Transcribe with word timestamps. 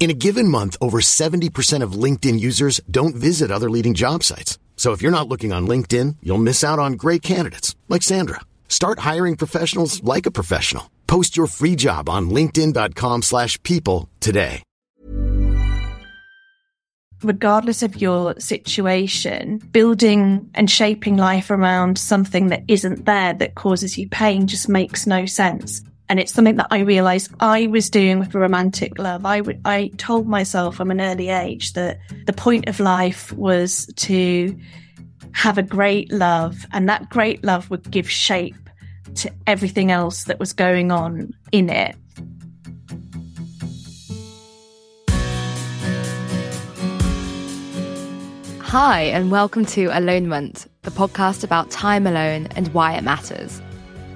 In 0.00 0.08
a 0.08 0.14
given 0.14 0.48
month, 0.48 0.78
over 0.80 1.02
70% 1.02 1.82
of 1.82 1.92
LinkedIn 1.92 2.40
users 2.40 2.80
don't 2.90 3.14
visit 3.14 3.50
other 3.50 3.68
leading 3.68 3.92
job 3.92 4.24
sites. 4.24 4.58
So 4.74 4.92
if 4.92 5.02
you're 5.02 5.12
not 5.12 5.28
looking 5.28 5.52
on 5.52 5.68
LinkedIn, 5.68 6.16
you'll 6.22 6.38
miss 6.38 6.64
out 6.64 6.78
on 6.78 6.94
great 6.94 7.20
candidates 7.20 7.76
like 7.90 8.02
Sandra. 8.02 8.40
Start 8.66 9.00
hiring 9.00 9.36
professionals 9.36 10.02
like 10.02 10.24
a 10.24 10.30
professional. 10.30 10.90
Post 11.06 11.36
your 11.36 11.46
free 11.46 11.76
job 11.76 12.08
on 12.08 12.30
linkedin.com/people 12.30 14.08
today. 14.20 14.62
regardless 17.22 17.82
of 17.82 18.00
your 18.00 18.34
situation, 18.38 19.58
building 19.72 20.48
and 20.54 20.70
shaping 20.70 21.16
life 21.16 21.50
around 21.50 21.98
something 21.98 22.48
that 22.48 22.62
isn't 22.68 23.04
there 23.04 23.34
that 23.34 23.54
causes 23.54 23.98
you 23.98 24.08
pain 24.08 24.46
just 24.46 24.68
makes 24.68 25.06
no 25.06 25.26
sense. 25.26 25.82
And 26.10 26.18
it's 26.18 26.32
something 26.32 26.56
that 26.56 26.66
I 26.72 26.80
realized 26.80 27.30
I 27.38 27.68
was 27.68 27.88
doing 27.88 28.18
with 28.18 28.34
romantic 28.34 28.98
love. 28.98 29.24
I, 29.24 29.38
w- 29.38 29.60
I 29.64 29.92
told 29.96 30.26
myself 30.26 30.74
from 30.74 30.90
an 30.90 31.00
early 31.00 31.28
age 31.28 31.74
that 31.74 32.00
the 32.26 32.32
point 32.32 32.68
of 32.68 32.80
life 32.80 33.32
was 33.34 33.86
to 33.94 34.58
have 35.30 35.56
a 35.56 35.62
great 35.62 36.10
love 36.10 36.66
and 36.72 36.88
that 36.88 37.08
great 37.10 37.44
love 37.44 37.70
would 37.70 37.88
give 37.92 38.10
shape 38.10 38.56
to 39.14 39.30
everything 39.46 39.92
else 39.92 40.24
that 40.24 40.40
was 40.40 40.52
going 40.52 40.90
on 40.90 41.32
in 41.52 41.70
it. 41.70 41.94
Hi, 48.58 49.02
and 49.02 49.30
welcome 49.30 49.64
to 49.66 49.90
Alonement, 49.90 50.66
the 50.82 50.90
podcast 50.90 51.44
about 51.44 51.70
time 51.70 52.08
alone 52.08 52.48
and 52.56 52.66
why 52.74 52.94
it 52.94 53.04
matters. 53.04 53.62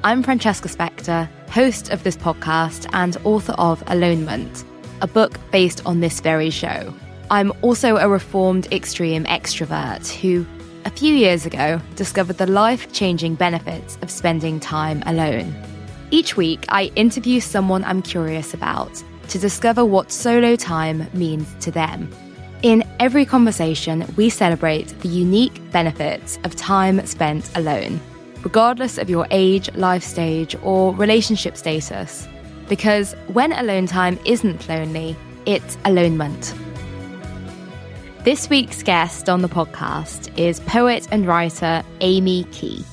I'm 0.05 0.23
Francesca 0.23 0.69
Specter, 0.69 1.31
host 1.49 1.89
of 1.89 2.03
this 2.03 2.15
podcast 2.15 2.87
and 2.93 3.17
author 3.25 3.55
of 3.55 3.83
Alonement, 3.87 4.63
a 5.01 5.07
book 5.07 5.41
based 5.51 5.81
on 5.87 6.01
this 6.01 6.21
very 6.21 6.51
show. 6.51 6.93
I'm 7.31 7.55
also 7.63 7.97
a 7.97 8.07
reformed 8.07 8.71
extreme 8.71 9.25
extrovert 9.25 10.07
who, 10.09 10.45
a 10.85 10.91
few 10.91 11.15
years 11.15 11.47
ago, 11.47 11.81
discovered 11.97 12.37
the 12.37 12.47
life 12.47 12.93
changing 12.93 13.37
benefits 13.37 13.97
of 14.03 14.11
spending 14.11 14.61
time 14.61 15.03
alone. 15.07 15.55
Each 16.11 16.37
week, 16.37 16.67
I 16.69 16.93
interview 16.97 17.41
someone 17.41 17.83
I'm 17.83 18.03
curious 18.03 18.53
about 18.53 19.03
to 19.29 19.39
discover 19.39 19.87
what 19.87 20.13
solo 20.13 20.55
time 20.55 21.07
means 21.15 21.49
to 21.61 21.71
them. 21.71 22.11
In 22.61 22.85
every 23.01 23.25
conversation, 23.25 24.05
we 24.17 24.29
celebrate 24.29 24.89
the 25.01 25.09
unique 25.09 25.63
benefits 25.73 26.39
of 26.45 26.55
time 26.57 27.07
spent 27.07 27.51
alone, 27.57 28.03
regardless 28.45 28.99
of 28.99 29.11
your 29.11 29.27
age, 29.31 29.75
life 29.75 30.05
stage, 30.05 30.55
or 30.63 30.95
relationship 30.95 31.57
status. 31.57 32.29
Because 32.69 33.15
when 33.29 33.53
alone 33.53 33.87
time 33.87 34.19
isn't 34.25 34.69
lonely, 34.69 35.17
it's 35.47 35.77
alonement. 35.85 36.55
This 38.23 38.49
week's 38.49 38.83
guest 38.83 39.29
on 39.29 39.43
the 39.43 39.49
podcast 39.49 40.37
is 40.39 40.61
poet 40.61 41.09
and 41.11 41.27
writer 41.27 41.83
Amy 42.01 42.45
Key. 42.53 42.85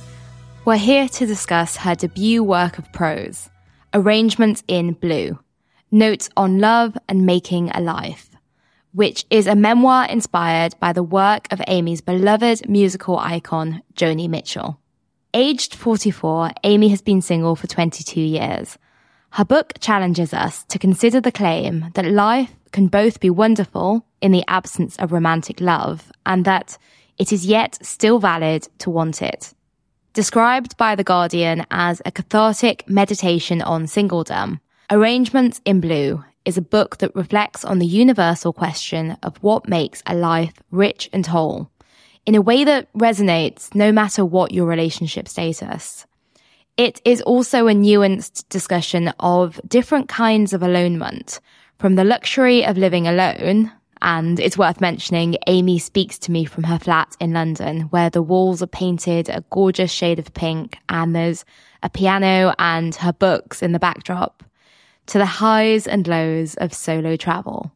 We're 0.66 0.78
here 0.78 1.08
to 1.08 1.26
discuss 1.26 1.78
her 1.78 1.96
debut 1.96 2.44
work 2.44 2.78
of 2.78 2.92
prose, 2.92 3.50
Arrangements 3.94 4.64
in 4.68 4.94
Blue 4.94 5.40
Notes 5.92 6.30
on 6.38 6.60
Love 6.60 6.98
and 7.08 7.26
Making 7.26 7.70
a 7.72 7.82
Life 7.82 8.32
which 8.94 9.26
is 9.30 9.48
a 9.48 9.56
memoir 9.56 10.06
inspired 10.06 10.76
by 10.80 10.92
the 10.92 11.04
work 11.04 11.48
of 11.52 11.62
Amy's 11.68 12.02
beloved 12.02 12.68
musical 12.68 13.18
icon, 13.18 13.82
Joni 13.96 14.30
Mitchell. 14.30 14.81
Aged 15.34 15.76
44, 15.76 16.52
Amy 16.66 16.90
has 16.90 17.02
been 17.02 17.22
single 17.22 17.56
for 17.56 17.66
22 17.66 18.20
years. 18.20 18.78
Her 19.30 19.46
book 19.46 19.72
challenges 19.80 20.34
us 20.34 20.66
to 20.66 20.78
consider 20.78 21.22
the 21.22 21.32
claim 21.32 21.86
that 21.94 22.06
life 22.06 22.52
can 22.74 22.88
both 22.88 23.22
be 23.22 23.30
wonderful 23.30 24.06
in 24.20 24.34
the 24.34 24.44
absence 24.50 24.98
of 24.98 25.14
romantic 25.14 25.62
love 25.62 26.12
and 26.26 26.44
that 26.44 26.78
it 27.18 27.32
is 27.32 27.46
yet 27.46 27.78
still 27.82 28.20
valid 28.20 28.68
to 28.80 28.90
want 28.90 29.22
it. 29.22 29.54
Described 30.12 30.76
by 30.76 30.96
The 30.96 31.06
Guardian 31.06 31.66
as 31.72 32.02
a 32.06 32.12
cathartic 32.12 32.84
meditation 32.90 33.62
on 33.62 33.86
singledom, 33.86 34.60
Arrangements 34.90 35.62
in 35.64 35.80
Blue 35.80 36.26
is 36.44 36.58
a 36.58 36.62
book 36.62 36.98
that 36.98 37.16
reflects 37.16 37.64
on 37.64 37.80
the 37.80 37.86
universal 37.86 38.52
question 38.52 39.16
of 39.24 39.38
what 39.38 39.70
makes 39.70 40.04
a 40.06 40.14
life 40.14 40.56
rich 40.72 41.10
and 41.14 41.26
whole 41.28 41.71
in 42.26 42.36
a 42.36 42.42
way 42.42 42.64
that 42.64 42.92
resonates 42.94 43.74
no 43.74 43.92
matter 43.92 44.24
what 44.24 44.52
your 44.52 44.66
relationship 44.66 45.28
status. 45.28 46.06
It 46.78 47.02
is 47.04 47.22
also 47.22 47.68
a 47.68 47.74
nuanced 47.74 48.48
discussion 48.50 49.10
of 49.20 49.60
different 49.68 50.08
kinds 50.08 50.54
of 50.54 50.62
alonement, 50.62 51.40
from 51.80 51.96
the 51.96 52.04
luxury 52.04 52.66
of 52.66 52.78
living 52.78 53.08
alone, 53.08 53.72
and 54.02 54.40
it's 54.40 54.58
worth 54.58 54.82
mentioning 54.82 55.36
Amy 55.48 55.78
speaks 55.78 56.18
to 56.20 56.32
me 56.32 56.46
from 56.46 56.64
her 56.64 56.80
flat 56.80 57.16
in 57.20 57.34
London, 57.34 57.82
where 57.92 58.10
the 58.10 58.22
walls 58.22 58.62
are 58.62 58.68
painted 58.68 59.30
a 59.30 59.44
gorgeous 59.52 59.92
shade 59.92 60.18
of 60.18 60.34
pink 60.34 60.78
and 60.90 61.16
there's 61.16 61.46
a 61.84 61.90
piano 61.90 62.54
and 62.58 62.96
her 62.96 63.14
books 63.14 63.62
in 63.62 63.74
the 63.74 63.80
backdrop 63.80 64.44
to 65.08 65.18
the 65.18 65.26
highs 65.26 65.88
and 65.88 66.08
lows 66.08 66.56
of 66.56 66.74
solo 66.74 67.16
travel. 67.16 67.72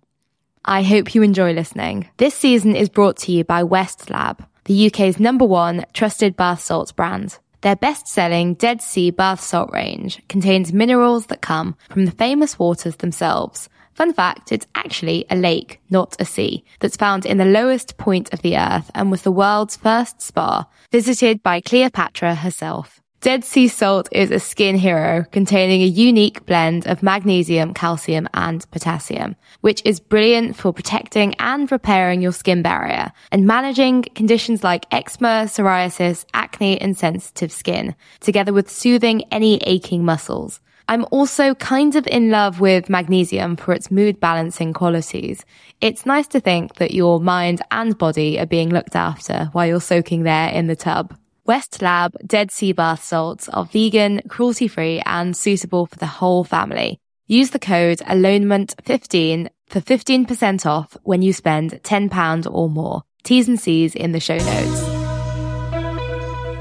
I 0.67 0.81
hope 0.81 1.13
you 1.13 1.21
enjoy 1.21 1.53
listening. 1.53 2.09
This 2.17 2.33
season 2.33 2.75
is 2.75 2.89
brought 2.89 3.17
to 3.17 3.31
you 3.31 3.43
by 3.43 3.61
Westlab, 3.61 4.39
the 4.63 4.87
UK's 4.87 5.19
number 5.19 5.45
one 5.45 5.85
trusted 5.93 6.35
bath 6.35 6.59
salts 6.59 6.91
brand. 6.91 7.37
Their 7.61 7.75
best-selling 7.75 8.55
Dead 8.55 8.81
Sea 8.81 9.11
bath 9.11 9.41
salt 9.41 9.69
range 9.71 10.23
contains 10.27 10.73
minerals 10.73 11.27
that 11.27 11.43
come 11.43 11.75
from 11.91 12.05
the 12.05 12.11
famous 12.11 12.57
waters 12.57 12.95
themselves. 12.95 13.69
Fun 13.93 14.11
fact, 14.11 14.51
it's 14.51 14.65
actually 14.73 15.25
a 15.29 15.35
lake, 15.35 15.79
not 15.91 16.15
a 16.19 16.25
sea, 16.25 16.65
that's 16.79 16.97
found 16.97 17.27
in 17.27 17.37
the 17.37 17.45
lowest 17.45 17.97
point 17.97 18.33
of 18.33 18.41
the 18.41 18.57
earth 18.57 18.89
and 18.95 19.11
was 19.11 19.21
the 19.21 19.31
world's 19.31 19.77
first 19.77 20.19
spa, 20.19 20.67
visited 20.91 21.43
by 21.43 21.61
Cleopatra 21.61 22.33
herself. 22.33 23.01
Dead 23.25 23.43
Sea 23.43 23.67
Salt 23.67 24.07
is 24.11 24.29
a 24.29 24.39
skin 24.39 24.75
hero 24.75 25.25
containing 25.31 25.81
a 25.81 25.85
unique 25.87 26.45
blend 26.45 26.85
of 26.85 27.01
magnesium, 27.01 27.73
calcium, 27.73 28.29
and 28.35 28.69
potassium, 28.69 29.35
which 29.61 29.81
is 29.83 29.99
brilliant 29.99 30.55
for 30.55 30.71
protecting 30.71 31.33
and 31.39 31.71
repairing 31.71 32.21
your 32.21 32.31
skin 32.31 32.61
barrier 32.61 33.11
and 33.31 33.47
managing 33.47 34.03
conditions 34.13 34.63
like 34.63 34.85
eczema, 34.91 35.45
psoriasis, 35.47 36.23
acne, 36.35 36.79
and 36.79 36.95
sensitive 36.95 37.51
skin, 37.51 37.95
together 38.19 38.53
with 38.53 38.69
soothing 38.69 39.23
any 39.31 39.57
aching 39.63 40.05
muscles. 40.05 40.61
I'm 40.87 41.07
also 41.09 41.55
kind 41.55 41.95
of 41.95 42.05
in 42.05 42.29
love 42.29 42.59
with 42.59 42.91
magnesium 42.91 43.55
for 43.55 43.73
its 43.73 43.89
mood 43.89 44.19
balancing 44.19 44.71
qualities. 44.71 45.43
It's 45.81 46.05
nice 46.05 46.27
to 46.27 46.39
think 46.39 46.75
that 46.75 46.93
your 46.93 47.19
mind 47.19 47.63
and 47.71 47.97
body 47.97 48.39
are 48.39 48.45
being 48.45 48.69
looked 48.69 48.95
after 48.95 49.49
while 49.53 49.65
you're 49.65 49.81
soaking 49.81 50.21
there 50.21 50.49
in 50.49 50.67
the 50.67 50.75
tub. 50.75 51.17
Westlab 51.47 52.15
Dead 52.25 52.49
Sea 52.49 52.71
Bath 52.71 53.03
Salts 53.03 53.47
are 53.49 53.65
vegan, 53.65 54.21
cruelty 54.27 54.67
free, 54.67 54.99
and 55.05 55.37
suitable 55.37 55.85
for 55.85 55.97
the 55.97 56.07
whole 56.07 56.43
family. 56.43 56.99
Use 57.27 57.51
the 57.51 57.59
code 57.59 57.99
alonement15 57.99 59.49
for 59.67 59.79
15% 59.79 60.65
off 60.65 60.97
when 61.03 61.21
you 61.21 61.33
spend 61.33 61.71
£10 61.83 62.51
or 62.51 62.67
more. 62.67 63.03
T's 63.23 63.47
and 63.47 63.59
C's 63.59 63.93
in 63.93 64.11
the 64.11 64.19
show 64.19 64.37
notes. 64.37 64.83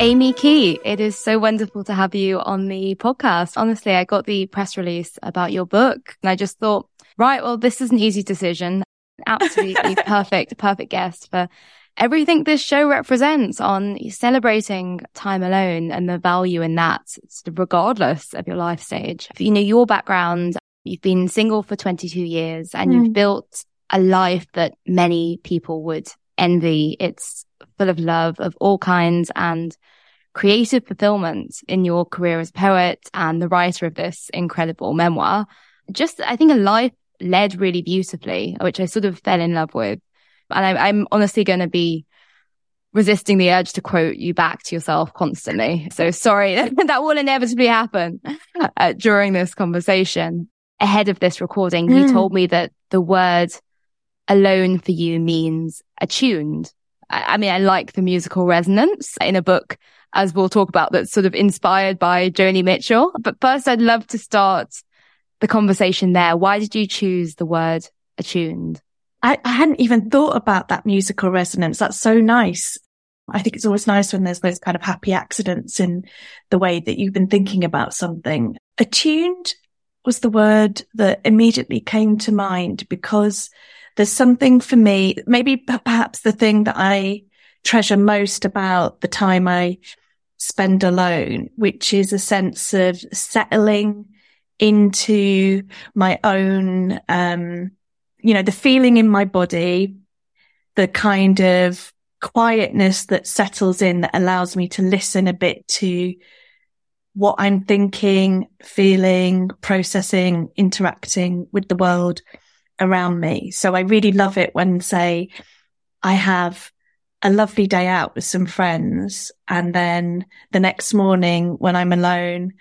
Amy 0.00 0.34
Key, 0.34 0.78
it 0.84 1.00
is 1.00 1.18
so 1.18 1.38
wonderful 1.38 1.82
to 1.84 1.94
have 1.94 2.14
you 2.14 2.40
on 2.40 2.68
the 2.68 2.94
podcast. 2.96 3.56
Honestly, 3.56 3.94
I 3.94 4.04
got 4.04 4.26
the 4.26 4.46
press 4.48 4.76
release 4.76 5.18
about 5.22 5.52
your 5.52 5.64
book 5.64 6.14
and 6.22 6.28
I 6.28 6.36
just 6.36 6.58
thought, 6.58 6.90
right, 7.16 7.42
well, 7.42 7.56
this 7.56 7.80
is 7.80 7.90
an 7.90 7.98
easy 7.98 8.22
decision. 8.22 8.84
Absolutely 9.26 9.94
perfect, 10.06 10.58
perfect 10.58 10.90
guest 10.90 11.30
for 11.30 11.48
everything 11.96 12.44
this 12.44 12.62
show 12.62 12.88
represents 12.88 13.60
on 13.60 13.98
celebrating 14.10 15.00
time 15.14 15.42
alone 15.42 15.90
and 15.90 16.08
the 16.08 16.18
value 16.18 16.62
in 16.62 16.74
that, 16.76 17.02
regardless 17.52 18.34
of 18.34 18.46
your 18.46 18.56
life 18.56 18.80
stage. 18.80 19.28
You 19.38 19.50
know, 19.50 19.60
your 19.60 19.86
background 19.86 20.56
You've 20.84 21.00
been 21.00 21.28
single 21.28 21.62
for 21.62 21.76
22 21.76 22.20
years 22.20 22.74
and 22.74 22.90
mm. 22.90 22.94
you've 22.94 23.12
built 23.14 23.64
a 23.90 23.98
life 23.98 24.46
that 24.52 24.74
many 24.86 25.40
people 25.42 25.82
would 25.84 26.06
envy. 26.36 26.96
It's 27.00 27.46
full 27.78 27.88
of 27.88 27.98
love 27.98 28.38
of 28.38 28.54
all 28.60 28.76
kinds 28.76 29.30
and 29.34 29.76
creative 30.34 30.86
fulfillment 30.86 31.56
in 31.68 31.86
your 31.86 32.04
career 32.04 32.38
as 32.38 32.50
poet 32.50 33.08
and 33.14 33.40
the 33.40 33.48
writer 33.48 33.86
of 33.86 33.94
this 33.94 34.30
incredible 34.34 34.92
memoir. 34.92 35.46
Just, 35.90 36.20
I 36.20 36.36
think 36.36 36.52
a 36.52 36.56
life 36.56 36.92
led 37.20 37.58
really 37.58 37.80
beautifully, 37.80 38.56
which 38.60 38.78
I 38.78 38.84
sort 38.84 39.06
of 39.06 39.18
fell 39.20 39.40
in 39.40 39.54
love 39.54 39.72
with. 39.72 40.00
And 40.50 40.78
I, 40.78 40.88
I'm 40.88 41.06
honestly 41.10 41.44
going 41.44 41.60
to 41.60 41.68
be 41.68 42.04
resisting 42.92 43.38
the 43.38 43.50
urge 43.50 43.72
to 43.72 43.82
quote 43.82 44.16
you 44.16 44.32
back 44.32 44.62
to 44.62 44.74
yourself 44.74 45.12
constantly. 45.12 45.88
So 45.92 46.10
sorry, 46.10 46.54
that 46.86 47.02
will 47.02 47.18
inevitably 47.18 47.66
happen 47.66 48.20
uh, 48.76 48.92
during 48.94 49.32
this 49.32 49.54
conversation. 49.54 50.48
Ahead 50.80 51.08
of 51.08 51.20
this 51.20 51.40
recording, 51.40 51.88
mm. 51.88 52.00
you 52.00 52.12
told 52.12 52.32
me 52.32 52.46
that 52.46 52.72
the 52.90 53.00
word 53.00 53.50
alone 54.28 54.78
for 54.78 54.92
you 54.92 55.20
means 55.20 55.82
attuned. 56.00 56.72
I, 57.10 57.34
I 57.34 57.36
mean, 57.36 57.50
I 57.50 57.58
like 57.58 57.92
the 57.92 58.02
musical 58.02 58.46
resonance 58.46 59.16
in 59.20 59.36
a 59.36 59.42
book, 59.42 59.76
as 60.14 60.32
we'll 60.32 60.48
talk 60.48 60.68
about, 60.68 60.92
that's 60.92 61.12
sort 61.12 61.26
of 61.26 61.34
inspired 61.34 61.98
by 61.98 62.30
Joni 62.30 62.64
Mitchell. 62.64 63.12
But 63.20 63.36
first, 63.40 63.68
I'd 63.68 63.80
love 63.80 64.06
to 64.08 64.18
start 64.18 64.68
the 65.40 65.48
conversation 65.48 66.12
there. 66.12 66.36
Why 66.36 66.58
did 66.58 66.74
you 66.74 66.86
choose 66.86 67.34
the 67.34 67.46
word 67.46 67.86
attuned? 68.18 68.80
I, 69.24 69.38
I 69.42 69.52
hadn't 69.52 69.80
even 69.80 70.10
thought 70.10 70.36
about 70.36 70.68
that 70.68 70.84
musical 70.84 71.30
resonance. 71.30 71.78
That's 71.78 71.98
so 71.98 72.20
nice. 72.20 72.76
I 73.26 73.40
think 73.40 73.56
it's 73.56 73.64
always 73.64 73.86
nice 73.86 74.12
when 74.12 74.22
there's 74.22 74.40
those 74.40 74.58
kind 74.58 74.74
of 74.74 74.82
happy 74.82 75.14
accidents 75.14 75.80
in 75.80 76.04
the 76.50 76.58
way 76.58 76.78
that 76.78 76.98
you've 76.98 77.14
been 77.14 77.28
thinking 77.28 77.64
about 77.64 77.94
something. 77.94 78.58
Attuned 78.76 79.54
was 80.04 80.18
the 80.18 80.28
word 80.28 80.82
that 80.94 81.22
immediately 81.24 81.80
came 81.80 82.18
to 82.18 82.32
mind 82.32 82.86
because 82.90 83.48
there's 83.96 84.12
something 84.12 84.60
for 84.60 84.76
me, 84.76 85.16
maybe 85.26 85.56
perhaps 85.56 86.20
the 86.20 86.32
thing 86.32 86.64
that 86.64 86.76
I 86.76 87.22
treasure 87.62 87.96
most 87.96 88.44
about 88.44 89.00
the 89.00 89.08
time 89.08 89.48
I 89.48 89.78
spend 90.36 90.84
alone, 90.84 91.48
which 91.56 91.94
is 91.94 92.12
a 92.12 92.18
sense 92.18 92.74
of 92.74 93.00
settling 93.14 94.04
into 94.58 95.62
my 95.94 96.20
own, 96.22 97.00
um, 97.08 97.70
you 98.24 98.32
know, 98.32 98.42
the 98.42 98.52
feeling 98.52 98.96
in 98.96 99.06
my 99.06 99.26
body, 99.26 99.96
the 100.76 100.88
kind 100.88 101.40
of 101.40 101.92
quietness 102.22 103.04
that 103.06 103.26
settles 103.26 103.82
in 103.82 104.00
that 104.00 104.14
allows 104.14 104.56
me 104.56 104.66
to 104.66 104.82
listen 104.82 105.28
a 105.28 105.34
bit 105.34 105.68
to 105.68 106.14
what 107.12 107.34
I'm 107.36 107.64
thinking, 107.64 108.48
feeling, 108.62 109.50
processing, 109.60 110.48
interacting 110.56 111.48
with 111.52 111.68
the 111.68 111.76
world 111.76 112.22
around 112.80 113.20
me. 113.20 113.50
So 113.50 113.74
I 113.74 113.80
really 113.80 114.12
love 114.12 114.38
it 114.38 114.54
when 114.54 114.80
say 114.80 115.28
I 116.02 116.14
have 116.14 116.72
a 117.20 117.30
lovely 117.30 117.66
day 117.66 117.86
out 117.88 118.14
with 118.14 118.24
some 118.24 118.46
friends 118.46 119.32
and 119.46 119.74
then 119.74 120.24
the 120.50 120.60
next 120.60 120.94
morning 120.94 121.56
when 121.58 121.76
I'm 121.76 121.92
alone, 121.92 122.54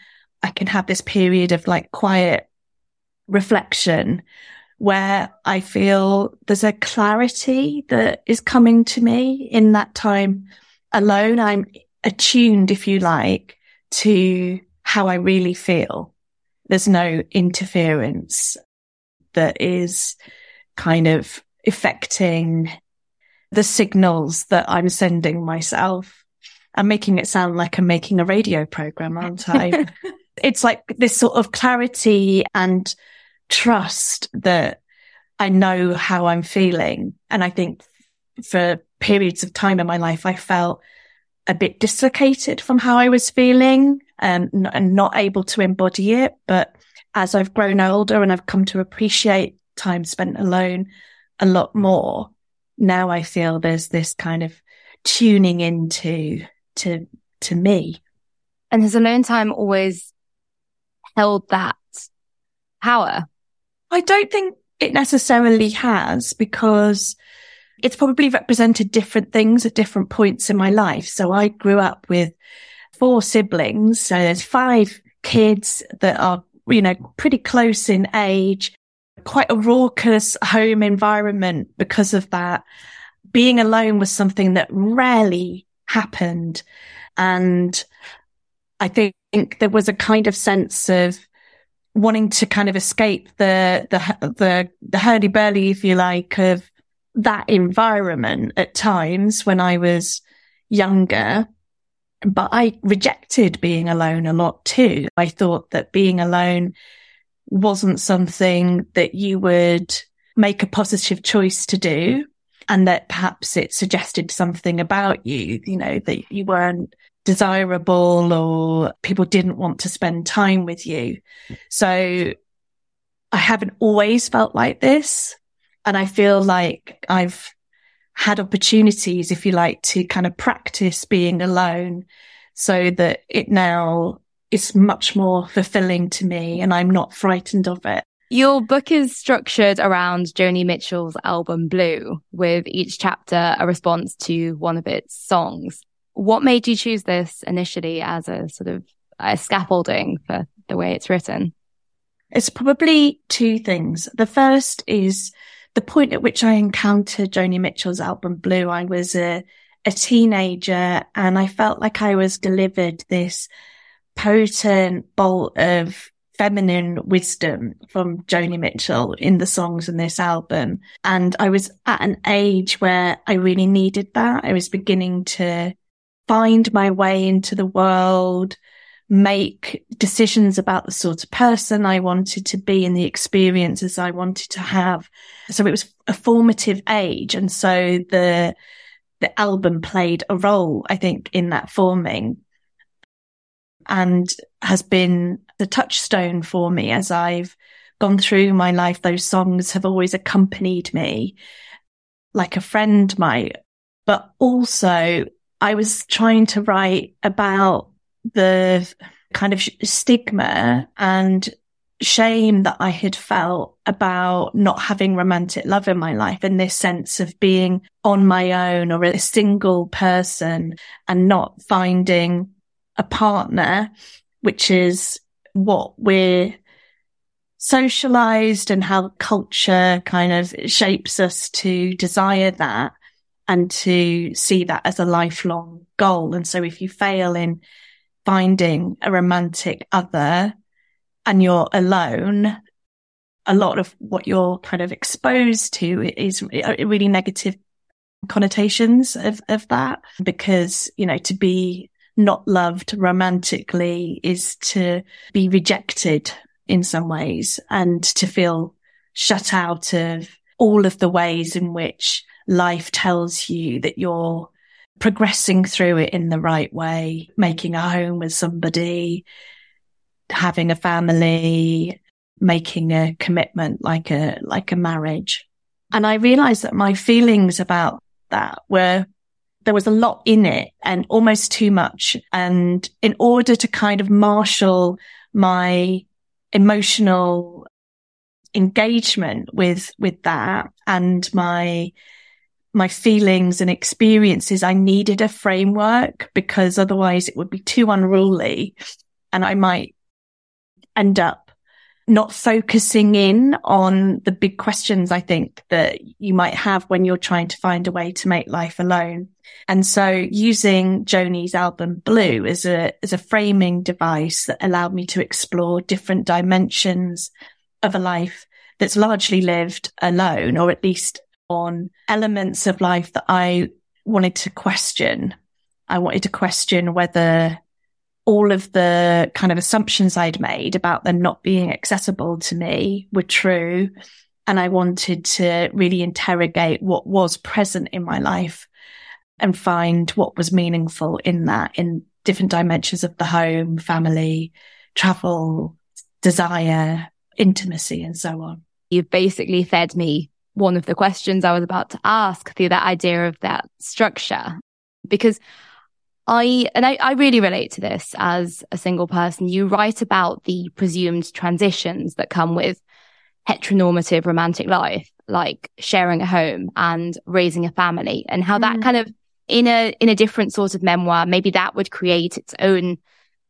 I 0.43 0.51
can 0.51 0.67
have 0.67 0.87
this 0.87 1.01
period 1.01 1.53
of 1.53 1.67
like 1.67 1.89
quiet 1.91 2.49
reflection 3.29 4.23
where 4.77 5.33
I 5.45 5.59
feel 5.59 6.37
there's 6.45 6.63
a 6.63 6.73
clarity 6.73 7.85
that 7.89 8.23
is 8.25 8.41
coming 8.41 8.85
to 8.85 9.01
me 9.01 9.47
in 9.51 9.73
that 9.73 9.95
time 9.95 10.45
alone. 10.91 11.39
I'm 11.39 11.65
attuned, 12.03 12.71
if 12.71 12.87
you 12.87 12.99
like, 12.99 13.57
to 13.91 14.59
how 14.83 15.07
I 15.07 15.15
really 15.15 15.53
feel. 15.53 16.13
There's 16.67 16.87
no 16.87 17.23
interference 17.31 18.57
that 19.33 19.61
is 19.61 20.15
kind 20.75 21.07
of 21.07 21.43
affecting 21.65 22.71
the 23.51 23.63
signals 23.63 24.45
that 24.45 24.69
I'm 24.69 24.89
sending 24.89 25.45
myself. 25.45 26.23
I'm 26.75 26.87
making 26.87 27.19
it 27.19 27.27
sound 27.27 27.55
like 27.55 27.77
I'm 27.77 27.87
making 27.87 28.19
a 28.19 28.25
radio 28.25 28.65
program, 28.65 29.17
aren't 29.17 29.47
I? 29.47 29.85
it's 30.43 30.63
like 30.63 30.81
this 30.97 31.15
sort 31.15 31.35
of 31.35 31.51
clarity 31.51 32.43
and 32.55 32.93
trust 33.49 34.29
that 34.33 34.81
I 35.39 35.49
know 35.49 35.93
how 35.93 36.27
I'm 36.27 36.43
feeling. 36.43 37.13
And 37.29 37.43
I 37.43 37.49
think 37.49 37.83
for 38.43 38.83
periods 38.99 39.43
of 39.43 39.53
time 39.53 39.79
in 39.79 39.87
my 39.87 39.97
life, 39.97 40.25
I 40.25 40.35
felt 40.35 40.81
a 41.47 41.53
bit 41.53 41.79
dislocated 41.79 42.61
from 42.61 42.77
how 42.77 42.97
I 42.97 43.09
was 43.09 43.29
feeling 43.29 44.01
and, 44.19 44.49
and 44.71 44.95
not 44.95 45.15
able 45.15 45.43
to 45.45 45.61
embody 45.61 46.13
it. 46.13 46.33
But 46.47 46.75
as 47.13 47.35
I've 47.35 47.53
grown 47.53 47.81
older 47.81 48.23
and 48.23 48.31
I've 48.31 48.45
come 48.45 48.65
to 48.65 48.79
appreciate 48.79 49.57
time 49.75 50.05
spent 50.05 50.39
alone 50.39 50.87
a 51.39 51.45
lot 51.45 51.75
more, 51.75 52.29
now 52.77 53.09
I 53.09 53.23
feel 53.23 53.59
there's 53.59 53.89
this 53.89 54.13
kind 54.13 54.43
of 54.43 54.53
tuning 55.03 55.59
into 55.59 56.45
to 56.77 57.07
to 57.41 57.55
me. 57.55 58.01
And 58.71 58.81
has 58.81 58.95
alone 58.95 59.23
time 59.23 59.51
always 59.51 60.13
held 61.15 61.49
that 61.49 61.75
power? 62.81 63.27
I 63.93 64.01
don't 64.01 64.31
think 64.31 64.55
it 64.79 64.91
necessarily 64.91 65.69
has 65.69 66.33
because 66.33 67.15
it's 67.83 67.95
probably 67.95 68.29
represented 68.29 68.91
different 68.91 69.31
things 69.31 69.65
at 69.65 69.75
different 69.75 70.09
points 70.09 70.49
in 70.49 70.57
my 70.57 70.71
life. 70.71 71.07
So 71.07 71.31
I 71.31 71.49
grew 71.49 71.79
up 71.79 72.07
with 72.09 72.33
four 72.97 73.21
siblings. 73.21 73.99
So 73.99 74.15
there's 74.15 74.41
five 74.41 74.99
kids 75.21 75.83
that 76.01 76.19
are, 76.19 76.43
you 76.67 76.81
know, 76.81 76.95
pretty 77.17 77.37
close 77.37 77.87
in 77.87 78.07
age, 78.15 78.73
quite 79.25 79.51
a 79.51 79.55
raucous 79.55 80.37
home 80.43 80.81
environment 80.81 81.69
because 81.77 82.13
of 82.13 82.29
that. 82.31 82.63
Being 83.31 83.59
alone 83.59 83.99
was 83.99 84.09
something 84.09 84.55
that 84.55 84.67
rarely 84.71 85.67
happened. 85.85 86.63
And 87.15 87.83
I 88.79 88.87
think 88.87 89.13
there 89.59 89.69
was 89.69 89.87
a 89.87 89.93
kind 89.93 90.25
of 90.25 90.35
sense 90.35 90.89
of 90.89 91.19
wanting 91.95 92.29
to 92.29 92.45
kind 92.45 92.69
of 92.69 92.75
escape 92.75 93.29
the, 93.37 93.87
the, 93.89 94.29
the, 94.37 94.69
the 94.81 94.97
hurdy 94.97 95.27
burly, 95.27 95.69
if 95.69 95.83
you 95.83 95.95
like, 95.95 96.37
of 96.39 96.69
that 97.15 97.49
environment 97.49 98.53
at 98.57 98.73
times 98.73 99.45
when 99.45 99.59
I 99.59 99.77
was 99.77 100.21
younger. 100.69 101.47
But 102.21 102.49
I 102.51 102.79
rejected 102.81 103.61
being 103.61 103.89
alone 103.89 104.25
a 104.25 104.33
lot 104.33 104.63
too. 104.65 105.07
I 105.17 105.27
thought 105.27 105.71
that 105.71 105.91
being 105.91 106.19
alone 106.19 106.73
wasn't 107.47 107.99
something 107.99 108.85
that 108.93 109.13
you 109.13 109.39
would 109.39 109.93
make 110.35 110.63
a 110.63 110.67
positive 110.67 111.21
choice 111.21 111.65
to 111.67 111.77
do 111.77 112.25
and 112.67 112.87
that 112.87 113.09
perhaps 113.09 113.57
it 113.57 113.73
suggested 113.73 114.31
something 114.31 114.79
about 114.79 115.25
you, 115.25 115.61
you 115.65 115.77
know, 115.77 115.99
that 115.99 116.31
you 116.31 116.45
weren't 116.45 116.95
desirable 117.25 118.33
or 118.33 118.93
people 119.01 119.25
didn't 119.25 119.57
want 119.57 119.79
to 119.81 119.89
spend 119.89 120.25
time 120.25 120.65
with 120.65 120.85
you. 120.85 121.19
So 121.69 122.33
I 123.31 123.37
haven't 123.37 123.73
always 123.79 124.29
felt 124.29 124.55
like 124.55 124.81
this. 124.81 125.35
And 125.85 125.97
I 125.97 126.05
feel 126.05 126.41
like 126.41 127.05
I've 127.09 127.49
had 128.13 128.39
opportunities, 128.39 129.31
if 129.31 129.45
you 129.45 129.51
like, 129.51 129.81
to 129.83 130.03
kind 130.05 130.25
of 130.25 130.37
practice 130.37 131.05
being 131.05 131.41
alone 131.41 132.05
so 132.53 132.91
that 132.91 133.21
it 133.27 133.49
now 133.49 134.19
is 134.51 134.75
much 134.75 135.15
more 135.15 135.47
fulfilling 135.47 136.09
to 136.11 136.25
me 136.25 136.61
and 136.61 136.73
I'm 136.73 136.89
not 136.89 137.13
frightened 137.13 137.67
of 137.67 137.85
it. 137.85 138.03
Your 138.29 138.61
book 138.61 138.91
is 138.91 139.15
structured 139.15 139.79
around 139.79 140.27
Joni 140.27 140.65
Mitchell's 140.65 141.17
album 141.23 141.67
Blue, 141.67 142.21
with 142.31 142.65
each 142.67 142.97
chapter 142.97 143.55
a 143.59 143.67
response 143.67 144.15
to 144.15 144.53
one 144.53 144.77
of 144.77 144.87
its 144.87 145.15
songs. 145.15 145.81
What 146.13 146.43
made 146.43 146.67
you 146.67 146.75
choose 146.75 147.03
this 147.03 147.43
initially 147.43 148.01
as 148.01 148.27
a 148.27 148.47
sort 148.49 148.67
of 148.69 148.83
a 149.19 149.37
scaffolding 149.37 150.19
for 150.25 150.47
the 150.67 150.77
way 150.77 150.93
it's 150.93 151.09
written? 151.09 151.53
It's 152.31 152.49
probably 152.49 153.19
two 153.29 153.59
things. 153.59 154.09
The 154.13 154.25
first 154.25 154.83
is 154.87 155.31
the 155.75 155.81
point 155.81 156.13
at 156.13 156.21
which 156.21 156.43
I 156.43 156.53
encountered 156.53 157.31
Joni 157.31 157.59
Mitchell's 157.59 157.99
album 157.99 158.35
Blue. 158.35 158.69
I 158.69 158.85
was 158.85 159.15
a, 159.15 159.43
a 159.85 159.91
teenager 159.91 161.03
and 161.15 161.37
I 161.37 161.47
felt 161.47 161.79
like 161.79 162.01
I 162.01 162.15
was 162.15 162.37
delivered 162.37 163.03
this 163.09 163.49
potent 164.15 165.15
bolt 165.15 165.57
of 165.57 166.09
feminine 166.37 166.99
wisdom 167.05 167.75
from 167.89 168.23
Joni 168.23 168.59
Mitchell 168.59 169.13
in 169.13 169.37
the 169.37 169.45
songs 169.45 169.87
in 169.87 169.97
this 169.97 170.19
album. 170.19 170.79
And 171.03 171.35
I 171.39 171.49
was 171.49 171.71
at 171.85 172.01
an 172.01 172.17
age 172.25 172.81
where 172.81 173.19
I 173.27 173.33
really 173.33 173.67
needed 173.67 174.13
that. 174.15 174.43
I 174.43 174.53
was 174.53 174.69
beginning 174.69 175.25
to 175.25 175.73
find 176.27 176.71
my 176.73 176.91
way 176.91 177.27
into 177.27 177.55
the 177.55 177.65
world, 177.65 178.57
make 179.09 179.85
decisions 179.97 180.57
about 180.57 180.85
the 180.85 180.91
sort 180.91 181.23
of 181.23 181.31
person 181.31 181.85
I 181.85 181.99
wanted 181.99 182.45
to 182.47 182.57
be 182.57 182.85
and 182.85 182.95
the 182.95 183.03
experiences 183.03 183.97
I 183.97 184.11
wanted 184.11 184.49
to 184.51 184.59
have. 184.59 185.09
So 185.49 185.65
it 185.65 185.71
was 185.71 185.93
a 186.07 186.13
formative 186.13 186.81
age. 186.89 187.35
And 187.35 187.51
so 187.51 187.99
the, 188.09 188.55
the 189.19 189.39
album 189.39 189.81
played 189.81 190.23
a 190.29 190.37
role, 190.37 190.85
I 190.89 190.95
think, 190.95 191.29
in 191.33 191.49
that 191.49 191.69
forming 191.69 192.37
and 193.87 194.33
has 194.61 194.81
been 194.81 195.39
the 195.59 195.67
touchstone 195.67 196.41
for 196.41 196.71
me 196.71 196.91
as 196.91 197.11
I've 197.11 197.55
gone 197.99 198.17
through 198.17 198.53
my 198.53 198.71
life, 198.71 199.01
those 199.01 199.23
songs 199.23 199.71
have 199.71 199.85
always 199.85 200.13
accompanied 200.13 200.93
me 200.93 201.35
like 202.33 202.57
a 202.57 202.61
friend 202.61 203.17
might. 203.17 203.57
But 204.05 204.29
also 204.39 205.25
I 205.63 205.75
was 205.75 206.05
trying 206.07 206.47
to 206.47 206.61
write 206.61 207.15
about 207.23 207.87
the 208.33 208.93
kind 209.33 209.53
of 209.53 209.61
stigma 209.81 210.89
and 210.97 211.49
shame 212.01 212.63
that 212.63 212.75
I 212.81 212.89
had 212.89 213.15
felt 213.15 213.77
about 213.85 214.55
not 214.55 214.81
having 214.81 215.15
romantic 215.15 215.63
love 215.63 215.87
in 215.87 215.97
my 215.97 216.15
life 216.15 216.43
in 216.43 216.57
this 216.57 216.75
sense 216.75 217.21
of 217.21 217.39
being 217.39 217.83
on 218.03 218.27
my 218.27 218.75
own 218.75 218.91
or 218.91 219.05
a 219.05 219.17
single 219.17 219.87
person 219.87 220.75
and 221.07 221.29
not 221.29 221.61
finding 221.61 222.49
a 222.97 223.03
partner, 223.03 223.89
which 224.41 224.69
is 224.69 225.17
what 225.53 225.97
we're 225.97 226.53
socialized 227.57 228.69
and 228.69 228.83
how 228.83 229.13
culture 229.17 230.03
kind 230.03 230.33
of 230.33 230.53
shapes 230.69 231.21
us 231.21 231.49
to 231.51 231.93
desire 231.93 232.51
that 232.51 232.91
and 233.47 233.69
to 233.69 234.33
see 234.35 234.65
that 234.65 234.85
as 234.85 234.99
a 234.99 235.05
lifelong 235.05 235.85
goal. 235.97 236.35
And 236.35 236.47
so 236.47 236.63
if 236.63 236.81
you 236.81 236.89
fail 236.89 237.35
in 237.35 237.61
finding 238.25 238.97
a 239.01 239.11
romantic 239.11 239.87
other 239.91 240.53
and 241.25 241.43
you're 241.43 241.67
alone, 241.73 242.57
a 243.45 243.53
lot 243.55 243.79
of 243.79 243.93
what 243.99 244.27
you're 244.27 244.57
kind 244.59 244.81
of 244.81 244.91
exposed 244.91 245.73
to 245.75 246.01
is 246.15 246.41
uh, 246.41 246.75
really 246.79 247.07
negative 247.07 247.55
connotations 248.29 249.15
of, 249.15 249.41
of 249.49 249.67
that 249.67 250.01
because, 250.21 250.89
you 250.95 251.05
know, 251.05 251.17
to 251.17 251.33
be 251.33 251.89
not 252.15 252.47
loved 252.47 252.95
romantically 252.97 254.19
is 254.23 254.55
to 254.57 255.01
be 255.33 255.49
rejected 255.49 256.31
in 256.67 256.83
some 256.83 257.09
ways 257.09 257.59
and 257.69 258.03
to 258.03 258.27
feel 258.27 258.75
shut 259.13 259.53
out 259.53 259.93
of 259.93 260.29
all 260.57 260.85
of 260.85 260.97
the 260.99 261.09
ways 261.09 261.55
in 261.55 261.73
which 261.73 262.23
life 262.47 262.91
tells 262.91 263.49
you 263.49 263.79
that 263.81 263.97
you're 263.97 264.49
progressing 264.99 265.65
through 265.65 265.97
it 265.97 266.11
in 266.11 266.29
the 266.29 266.39
right 266.39 266.73
way, 266.73 267.29
making 267.35 267.75
a 267.75 267.81
home 267.81 268.19
with 268.19 268.33
somebody, 268.33 269.25
having 270.29 270.71
a 270.71 270.75
family, 270.75 272.01
making 272.39 272.91
a 272.91 273.15
commitment 273.19 273.81
like 273.83 274.11
a, 274.11 274.39
like 274.41 274.71
a 274.71 274.75
marriage. 274.75 275.47
And 275.91 276.07
I 276.07 276.15
realized 276.15 276.63
that 276.63 276.73
my 276.73 276.93
feelings 276.93 277.59
about 277.59 278.01
that 278.29 278.63
were 278.67 279.05
there 279.65 279.73
was 279.73 279.87
a 279.87 279.91
lot 279.91 280.21
in 280.25 280.45
it 280.45 280.71
and 280.83 281.05
almost 281.09 281.51
too 281.51 281.71
much. 281.71 282.17
And 282.31 282.87
in 283.01 283.15
order 283.19 283.55
to 283.55 283.67
kind 283.67 284.01
of 284.01 284.09
marshal 284.09 284.97
my 285.33 286.05
emotional 286.51 287.67
engagement 288.53 289.53
with, 289.53 289.91
with 289.97 290.21
that 290.23 290.71
and 290.85 291.33
my, 291.33 291.91
my 292.73 292.87
feelings 292.87 293.61
and 293.61 293.69
experiences, 293.69 294.63
I 294.63 294.73
needed 294.73 295.21
a 295.21 295.27
framework 295.27 296.31
because 296.33 296.77
otherwise 296.77 297.29
it 297.29 297.37
would 297.37 297.49
be 297.49 297.59
too 297.59 297.91
unruly 297.91 298.75
and 299.31 299.45
I 299.45 299.53
might 299.55 299.95
end 300.95 301.19
up 301.19 301.51
not 302.07 302.33
focusing 302.33 303.15
in 303.15 303.55
on 303.63 304.19
the 304.25 304.31
big 304.31 304.57
questions 304.57 305.11
I 305.11 305.21
think 305.21 305.63
that 305.69 305.99
you 306.19 306.33
might 306.33 306.53
have 306.53 306.83
when 306.85 307.05
you're 307.05 307.17
trying 307.17 307.47
to 307.49 307.57
find 307.57 307.87
a 307.87 307.93
way 307.93 308.11
to 308.11 308.27
make 308.27 308.47
life 308.47 308.79
alone. 308.79 309.29
And 309.67 309.85
so 309.85 310.09
using 310.09 311.05
Joni's 311.05 311.55
album 311.55 312.01
Blue 312.03 312.45
as 312.45 312.65
a, 312.65 312.91
as 313.01 313.13
a 313.13 313.17
framing 313.17 313.83
device 313.83 314.47
that 314.47 314.63
allowed 314.63 314.93
me 314.93 315.05
to 315.07 315.21
explore 315.21 315.79
different 315.79 316.25
dimensions 316.25 317.31
of 317.81 317.95
a 317.95 317.99
life 317.99 318.47
that's 318.79 318.97
largely 318.97 319.41
lived 319.41 319.93
alone, 320.01 320.57
or 320.57 320.71
at 320.71 320.83
least 320.83 321.21
on 321.49 321.89
elements 322.07 322.67
of 322.67 322.81
life 322.81 323.13
that 323.13 323.25
I 323.27 323.69
wanted 324.05 324.35
to 324.35 324.49
question. 324.49 325.33
I 325.87 325.99
wanted 325.99 326.23
to 326.23 326.29
question 326.29 326.93
whether 326.93 327.59
all 328.25 328.51
of 328.51 328.71
the 328.71 329.31
kind 329.35 329.51
of 329.51 329.57
assumptions 329.57 330.15
I'd 330.15 330.39
made 330.39 330.75
about 330.75 331.03
them 331.03 331.21
not 331.21 331.43
being 331.43 331.73
accessible 331.73 332.39
to 332.39 332.55
me 332.55 333.07
were 333.11 333.21
true. 333.23 333.89
And 334.47 334.59
I 334.59 334.69
wanted 334.69 335.25
to 335.25 335.69
really 335.73 336.01
interrogate 336.01 336.81
what 336.81 337.07
was 337.07 337.37
present 337.37 337.89
in 337.91 338.03
my 338.03 338.19
life 338.19 338.67
and 339.39 339.57
find 339.57 340.09
what 340.11 340.37
was 340.37 340.53
meaningful 340.53 341.17
in 341.17 341.45
that 341.45 341.71
in 341.75 342.03
different 342.23 342.51
dimensions 342.51 343.03
of 343.03 343.17
the 343.17 343.25
home, 343.25 343.77
family, 343.77 344.53
travel, 344.95 345.77
desire, 346.21 347.09
intimacy, 347.37 348.03
and 348.03 348.17
so 348.17 348.41
on. 348.41 348.63
You've 348.89 349.09
basically 349.09 349.63
fed 349.63 349.95
me 349.95 350.29
one 350.53 350.77
of 350.77 350.85
the 350.85 350.95
questions 350.95 351.43
I 351.43 351.53
was 351.53 351.63
about 351.63 351.89
to 351.91 351.99
ask 352.03 352.55
through 352.55 352.69
that 352.69 352.85
idea 352.85 353.27
of 353.27 353.39
that 353.39 353.69
structure. 353.79 354.59
Because 355.07 355.39
I, 356.27 356.67
and 356.73 356.85
I, 356.85 356.95
I 356.95 357.13
really 357.13 357.39
relate 357.39 357.71
to 357.73 357.81
this 357.81 358.15
as 358.17 358.63
a 358.71 358.77
single 358.77 359.07
person. 359.07 359.49
You 359.49 359.67
write 359.67 360.01
about 360.01 360.43
the 360.45 360.69
presumed 360.75 361.33
transitions 361.33 362.15
that 362.15 362.29
come 362.29 362.55
with 362.55 362.81
heteronormative 363.47 364.25
romantic 364.25 364.67
life, 364.67 365.11
like 365.27 365.69
sharing 365.77 366.21
a 366.21 366.25
home 366.25 366.69
and 366.75 367.17
raising 367.25 367.65
a 367.65 367.71
family 367.71 368.25
and 368.29 368.43
how 368.43 368.57
mm. 368.57 368.61
that 368.61 368.81
kind 368.81 368.97
of 368.97 369.11
in 369.49 369.67
a, 369.67 369.93
in 369.99 370.07
a 370.07 370.15
different 370.15 370.53
sort 370.53 370.75
of 370.75 370.83
memoir, 370.83 371.25
maybe 371.25 371.51
that 371.51 371.75
would 371.75 371.91
create 371.91 372.37
its 372.37 372.55
own 372.59 372.97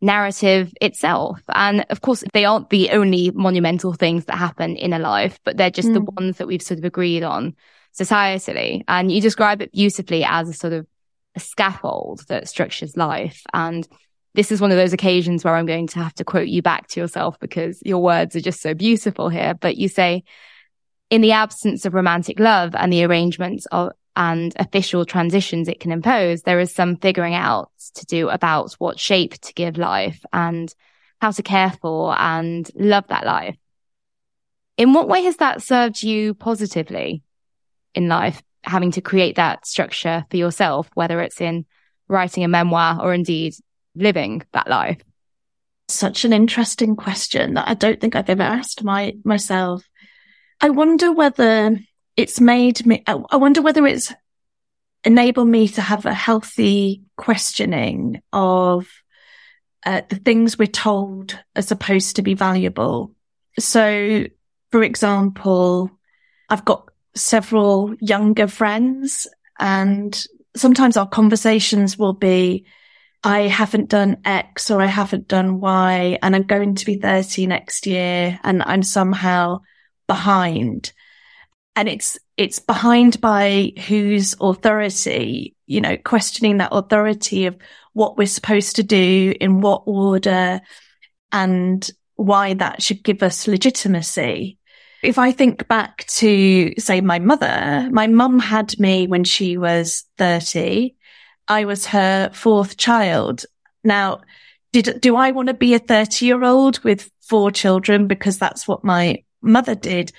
narrative 0.04 0.74
itself. 0.82 1.42
And 1.54 1.86
of 1.90 2.02
course, 2.02 2.24
they 2.34 2.46
aren't 2.46 2.70
the 2.70 2.92
only 2.92 3.32
monumental 3.32 3.94
things 3.94 4.26
that 4.26 4.38
happen 4.38 4.76
in 4.76 4.94
a 4.94 5.00
life, 5.00 5.40
but 5.44 5.58
they're 5.58 5.72
just 5.72 5.90
mm. 5.90 5.94
the 5.94 6.02
ones 6.02 6.38
that 6.38 6.48
we've 6.48 6.62
sort 6.62 6.80
of 6.80 6.86
agreed 6.86 7.24
on 7.24 7.56
societally. 7.98 8.84
And 8.88 9.12
you 9.12 9.22
describe 9.22 9.62
it 9.62 9.72
beautifully 9.72 10.24
as 10.24 10.50
a 10.50 10.54
sort 10.54 10.74
of 10.74 10.86
a 11.36 11.40
scaffold 11.40 12.26
that 12.28 12.50
structures 12.50 12.98
life. 12.98 13.42
And 13.54 13.88
this 14.36 14.52
is 14.52 14.60
one 14.60 14.72
of 14.72 14.78
those 14.78 14.94
occasions 14.94 15.44
where 15.44 15.56
I'm 15.56 15.66
going 15.66 15.88
to 15.88 16.00
have 16.00 16.14
to 16.16 16.26
quote 16.26 16.48
you 16.48 16.62
back 16.62 16.88
to 16.90 17.00
yourself 17.00 17.40
because 17.40 17.82
your 17.84 18.00
words 18.00 18.36
are 18.36 18.42
just 18.42 18.62
so 18.62 18.74
beautiful 18.74 19.30
here. 19.30 19.54
But 19.54 19.78
you 19.78 19.88
say, 19.88 20.24
in 21.10 21.22
the 21.22 21.32
absence 21.32 21.86
of 21.86 21.94
romantic 21.94 22.40
love 22.40 22.76
and 22.76 22.92
the 22.92 23.06
arrangements 23.06 23.68
of 23.68 23.92
and 24.16 24.54
official 24.58 25.06
transitions 25.06 25.68
it 25.68 25.80
can 25.80 25.92
impose, 25.92 26.44
there 26.44 26.60
is 26.60 26.74
some 26.74 26.98
figuring 26.98 27.34
out 27.34 27.72
to 27.96 28.06
do 28.06 28.30
about 28.30 28.74
what 28.74 29.00
shape 29.00 29.34
to 29.42 29.54
give 29.54 29.78
life 29.78 30.24
and 30.32 30.74
how 31.20 31.32
to 31.32 31.44
care 31.44 31.72
for 31.82 32.16
and 32.20 32.70
love 32.76 33.08
that 33.08 33.26
life. 33.26 33.56
In 34.78 34.94
what 34.94 35.08
way 35.08 35.24
has 35.24 35.38
that 35.38 35.62
served 35.62 36.04
you 36.04 36.34
positively 36.34 37.24
in 37.94 38.08
life? 38.08 38.42
having 38.64 38.92
to 38.92 39.02
create 39.02 39.36
that 39.36 39.66
structure 39.66 40.26
for 40.30 40.38
yourself, 40.38 40.90
whether 40.94 41.20
it's 41.22 41.42
in 41.42 41.66
writing 42.08 42.44
a 42.44 42.48
memoir 42.48 43.00
or 43.02 43.14
indeed 43.14 43.54
living 43.96 44.42
that 44.54 44.68
life? 44.68 45.02
Such 45.90 46.26
an 46.26 46.34
interesting 46.34 46.96
question 46.96 47.56
that 47.56 47.68
I 47.68 47.74
don't 47.74 48.00
think 48.00 48.16
I've 48.16 48.30
ever 48.30 48.44
asked 48.44 48.84
my 48.84 49.14
myself. 49.24 49.88
I 50.62 50.70
wonder 50.70 51.12
whether 51.12 51.78
it's 52.16 52.40
made 52.40 52.86
me, 52.86 53.04
I 53.08 53.36
wonder 53.36 53.62
whether 53.62 53.86
it's 53.88 54.14
enabled 55.04 55.48
me 55.48 55.68
to 55.70 55.82
have 55.82 56.06
a 56.06 56.14
healthy 56.14 57.04
questioning 57.18 58.22
of 58.32 58.88
uh, 59.86 60.02
the 60.10 60.16
things 60.16 60.58
we're 60.58 60.68
told 60.68 61.38
are 61.56 61.62
supposed 61.62 62.16
to 62.16 62.22
be 62.22 62.36
valuable. 62.36 63.12
So, 63.60 64.26
for 64.72 64.84
example, 64.84 65.92
I've 66.50 66.66
got 66.66 66.90
several 67.16 67.94
younger 68.00 68.48
friends 68.48 69.28
and 69.60 70.26
sometimes 70.56 70.98
our 70.98 71.08
conversations 71.08 71.98
will 71.98 72.14
be, 72.14 72.66
I 73.24 73.42
haven't 73.42 73.90
done 73.90 74.18
X 74.26 74.72
or 74.72 74.82
I 74.82 74.88
haven't 74.88 75.28
done 75.28 75.60
Y 75.60 76.18
and 76.22 76.36
I'm 76.36 76.44
going 76.44 76.76
to 76.76 76.86
be 76.86 76.96
30 76.96 77.48
next 77.48 77.86
year 77.88 78.40
and 78.44 78.64
I'm 78.64 78.84
somehow 78.84 79.62
behind. 80.08 80.92
And 81.76 81.90
it's, 81.90 82.20
it's 82.38 82.60
behind 82.60 83.20
by 83.20 83.74
whose 83.88 84.36
authority, 84.40 85.56
you 85.66 85.82
know, 85.82 85.98
questioning 85.98 86.58
that 86.58 86.70
authority 86.72 87.48
of 87.48 87.58
what 87.94 88.18
we're 88.18 88.28
supposed 88.28 88.76
to 88.76 88.84
do 88.84 89.34
in 89.40 89.62
what 89.62 89.84
order 89.86 90.62
and 91.32 91.90
why 92.16 92.54
that 92.54 92.82
should 92.82 93.04
give 93.04 93.24
us 93.24 93.48
legitimacy. 93.48 94.58
If 95.02 95.18
I 95.18 95.32
think 95.32 95.68
back 95.68 96.06
to, 96.08 96.74
say, 96.78 97.02
my 97.02 97.20
mother, 97.20 97.90
my 97.92 98.08
mum 98.08 98.40
had 98.40 98.80
me 98.80 99.08
when 99.08 99.24
she 99.24 99.58
was 99.58 100.06
30. 100.18 100.96
I 101.48 101.66
was 101.66 101.88
her 101.88 102.30
fourth 102.34 102.78
child. 102.78 103.46
Now, 103.84 104.22
did, 104.72 105.02
do 105.02 105.18
I 105.18 105.32
want 105.32 105.48
to 105.48 105.54
be 105.54 105.74
a 105.74 105.80
30 105.80 106.26
year 106.26 106.44
old 106.44 106.84
with 106.84 107.12
four 107.22 107.52
children 107.52 108.08
because 108.08 108.38
that's 108.38 108.68
what 108.68 108.84
my 108.84 109.24
mother 109.42 109.76
did? 109.76 110.14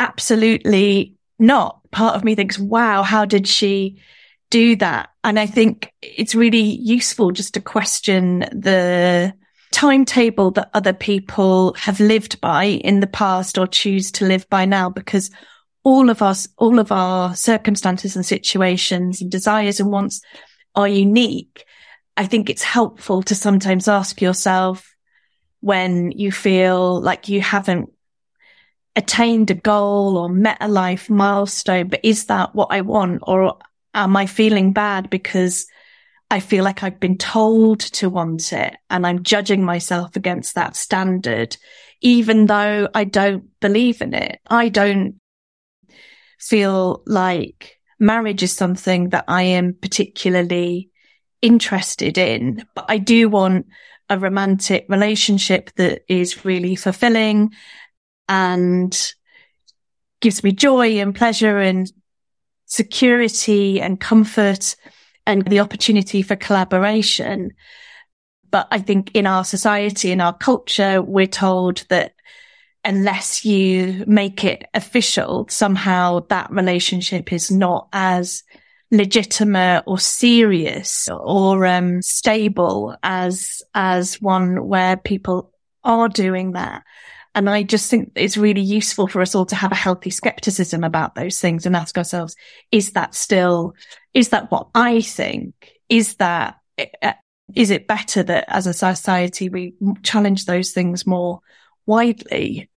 Absolutely 0.00 1.14
not. 1.38 1.78
Part 1.90 2.16
of 2.16 2.24
me 2.24 2.34
thinks, 2.34 2.58
wow, 2.58 3.02
how 3.02 3.26
did 3.26 3.46
she 3.46 4.00
do 4.48 4.74
that? 4.76 5.10
And 5.22 5.38
I 5.38 5.44
think 5.44 5.92
it's 6.00 6.34
really 6.34 6.62
useful 6.62 7.32
just 7.32 7.52
to 7.54 7.60
question 7.60 8.40
the 8.50 9.34
timetable 9.72 10.52
that 10.52 10.70
other 10.72 10.94
people 10.94 11.74
have 11.74 12.00
lived 12.00 12.40
by 12.40 12.64
in 12.64 13.00
the 13.00 13.06
past 13.06 13.58
or 13.58 13.66
choose 13.66 14.10
to 14.12 14.24
live 14.24 14.48
by 14.48 14.64
now 14.64 14.88
because 14.88 15.30
all 15.84 16.08
of 16.08 16.22
us, 16.22 16.48
all 16.56 16.78
of 16.78 16.90
our 16.90 17.36
circumstances 17.36 18.16
and 18.16 18.24
situations 18.24 19.20
and 19.20 19.30
desires 19.30 19.80
and 19.80 19.90
wants 19.90 20.22
are 20.74 20.88
unique. 20.88 21.64
I 22.16 22.24
think 22.24 22.48
it's 22.48 22.62
helpful 22.62 23.22
to 23.24 23.34
sometimes 23.34 23.86
ask 23.86 24.22
yourself 24.22 24.94
when 25.60 26.10
you 26.12 26.32
feel 26.32 27.02
like 27.02 27.28
you 27.28 27.42
haven't 27.42 27.90
attained 28.96 29.50
a 29.50 29.54
goal 29.54 30.16
or 30.16 30.28
met 30.28 30.58
a 30.60 30.68
life 30.68 31.08
milestone, 31.08 31.88
but 31.88 32.00
is 32.02 32.26
that 32.26 32.54
what 32.54 32.68
I 32.70 32.80
want? 32.80 33.22
Or 33.26 33.58
am 33.94 34.16
I 34.16 34.26
feeling 34.26 34.72
bad 34.72 35.10
because 35.10 35.66
I 36.30 36.40
feel 36.40 36.64
like 36.64 36.82
I've 36.82 37.00
been 37.00 37.18
told 37.18 37.80
to 37.80 38.08
want 38.08 38.52
it 38.52 38.76
and 38.88 39.06
I'm 39.06 39.22
judging 39.22 39.64
myself 39.64 40.14
against 40.14 40.54
that 40.54 40.76
standard, 40.76 41.56
even 42.00 42.46
though 42.46 42.88
I 42.94 43.04
don't 43.04 43.48
believe 43.60 44.00
in 44.00 44.14
it. 44.14 44.40
I 44.46 44.68
don't 44.68 45.16
feel 46.38 47.02
like 47.06 47.78
marriage 47.98 48.42
is 48.42 48.52
something 48.52 49.10
that 49.10 49.24
I 49.26 49.42
am 49.42 49.74
particularly 49.74 50.90
interested 51.42 52.16
in, 52.16 52.64
but 52.74 52.86
I 52.88 52.98
do 52.98 53.28
want 53.28 53.66
a 54.08 54.18
romantic 54.18 54.86
relationship 54.88 55.70
that 55.76 56.02
is 56.08 56.44
really 56.44 56.76
fulfilling 56.76 57.52
and 58.30 59.12
gives 60.20 60.44
me 60.44 60.52
joy 60.52 61.00
and 61.00 61.14
pleasure 61.14 61.58
and 61.58 61.92
security 62.66 63.80
and 63.80 64.00
comfort 64.00 64.76
and 65.26 65.44
the 65.46 65.60
opportunity 65.60 66.22
for 66.22 66.36
collaboration. 66.36 67.50
But 68.50 68.68
I 68.70 68.78
think 68.78 69.10
in 69.14 69.26
our 69.26 69.44
society, 69.44 70.12
in 70.12 70.20
our 70.20 70.36
culture, 70.36 71.02
we're 71.02 71.26
told 71.26 71.84
that 71.88 72.14
unless 72.84 73.44
you 73.44 74.04
make 74.06 74.44
it 74.44 74.68
official, 74.74 75.46
somehow 75.50 76.20
that 76.28 76.50
relationship 76.52 77.32
is 77.32 77.50
not 77.50 77.88
as 77.92 78.44
legitimate 78.92 79.82
or 79.86 79.98
serious 79.98 81.08
or 81.08 81.66
um, 81.66 82.00
stable 82.02 82.96
as 83.02 83.62
as 83.74 84.20
one 84.20 84.66
where 84.66 84.96
people 84.96 85.52
are 85.82 86.08
doing 86.08 86.52
that. 86.52 86.84
And 87.34 87.48
I 87.48 87.62
just 87.62 87.88
think 87.90 88.12
it's 88.16 88.36
really 88.36 88.60
useful 88.60 89.06
for 89.06 89.22
us 89.22 89.34
all 89.34 89.46
to 89.46 89.54
have 89.54 89.70
a 89.70 89.76
healthy 89.76 90.10
skepticism 90.10 90.82
about 90.82 91.14
those 91.14 91.40
things 91.40 91.64
and 91.64 91.76
ask 91.76 91.96
ourselves, 91.96 92.34
is 92.72 92.92
that 92.92 93.14
still, 93.14 93.74
is 94.14 94.30
that 94.30 94.50
what 94.50 94.68
I 94.74 95.00
think? 95.00 95.54
Is 95.88 96.16
that, 96.16 96.56
uh, 96.78 97.12
it 97.54 97.86
better 97.86 98.22
that 98.24 98.44
as 98.48 98.66
a 98.66 98.72
society 98.72 99.48
we 99.48 99.74
challenge 100.02 100.46
those 100.46 100.72
things 100.72 101.06
more 101.06 101.40
widely? 101.86 102.68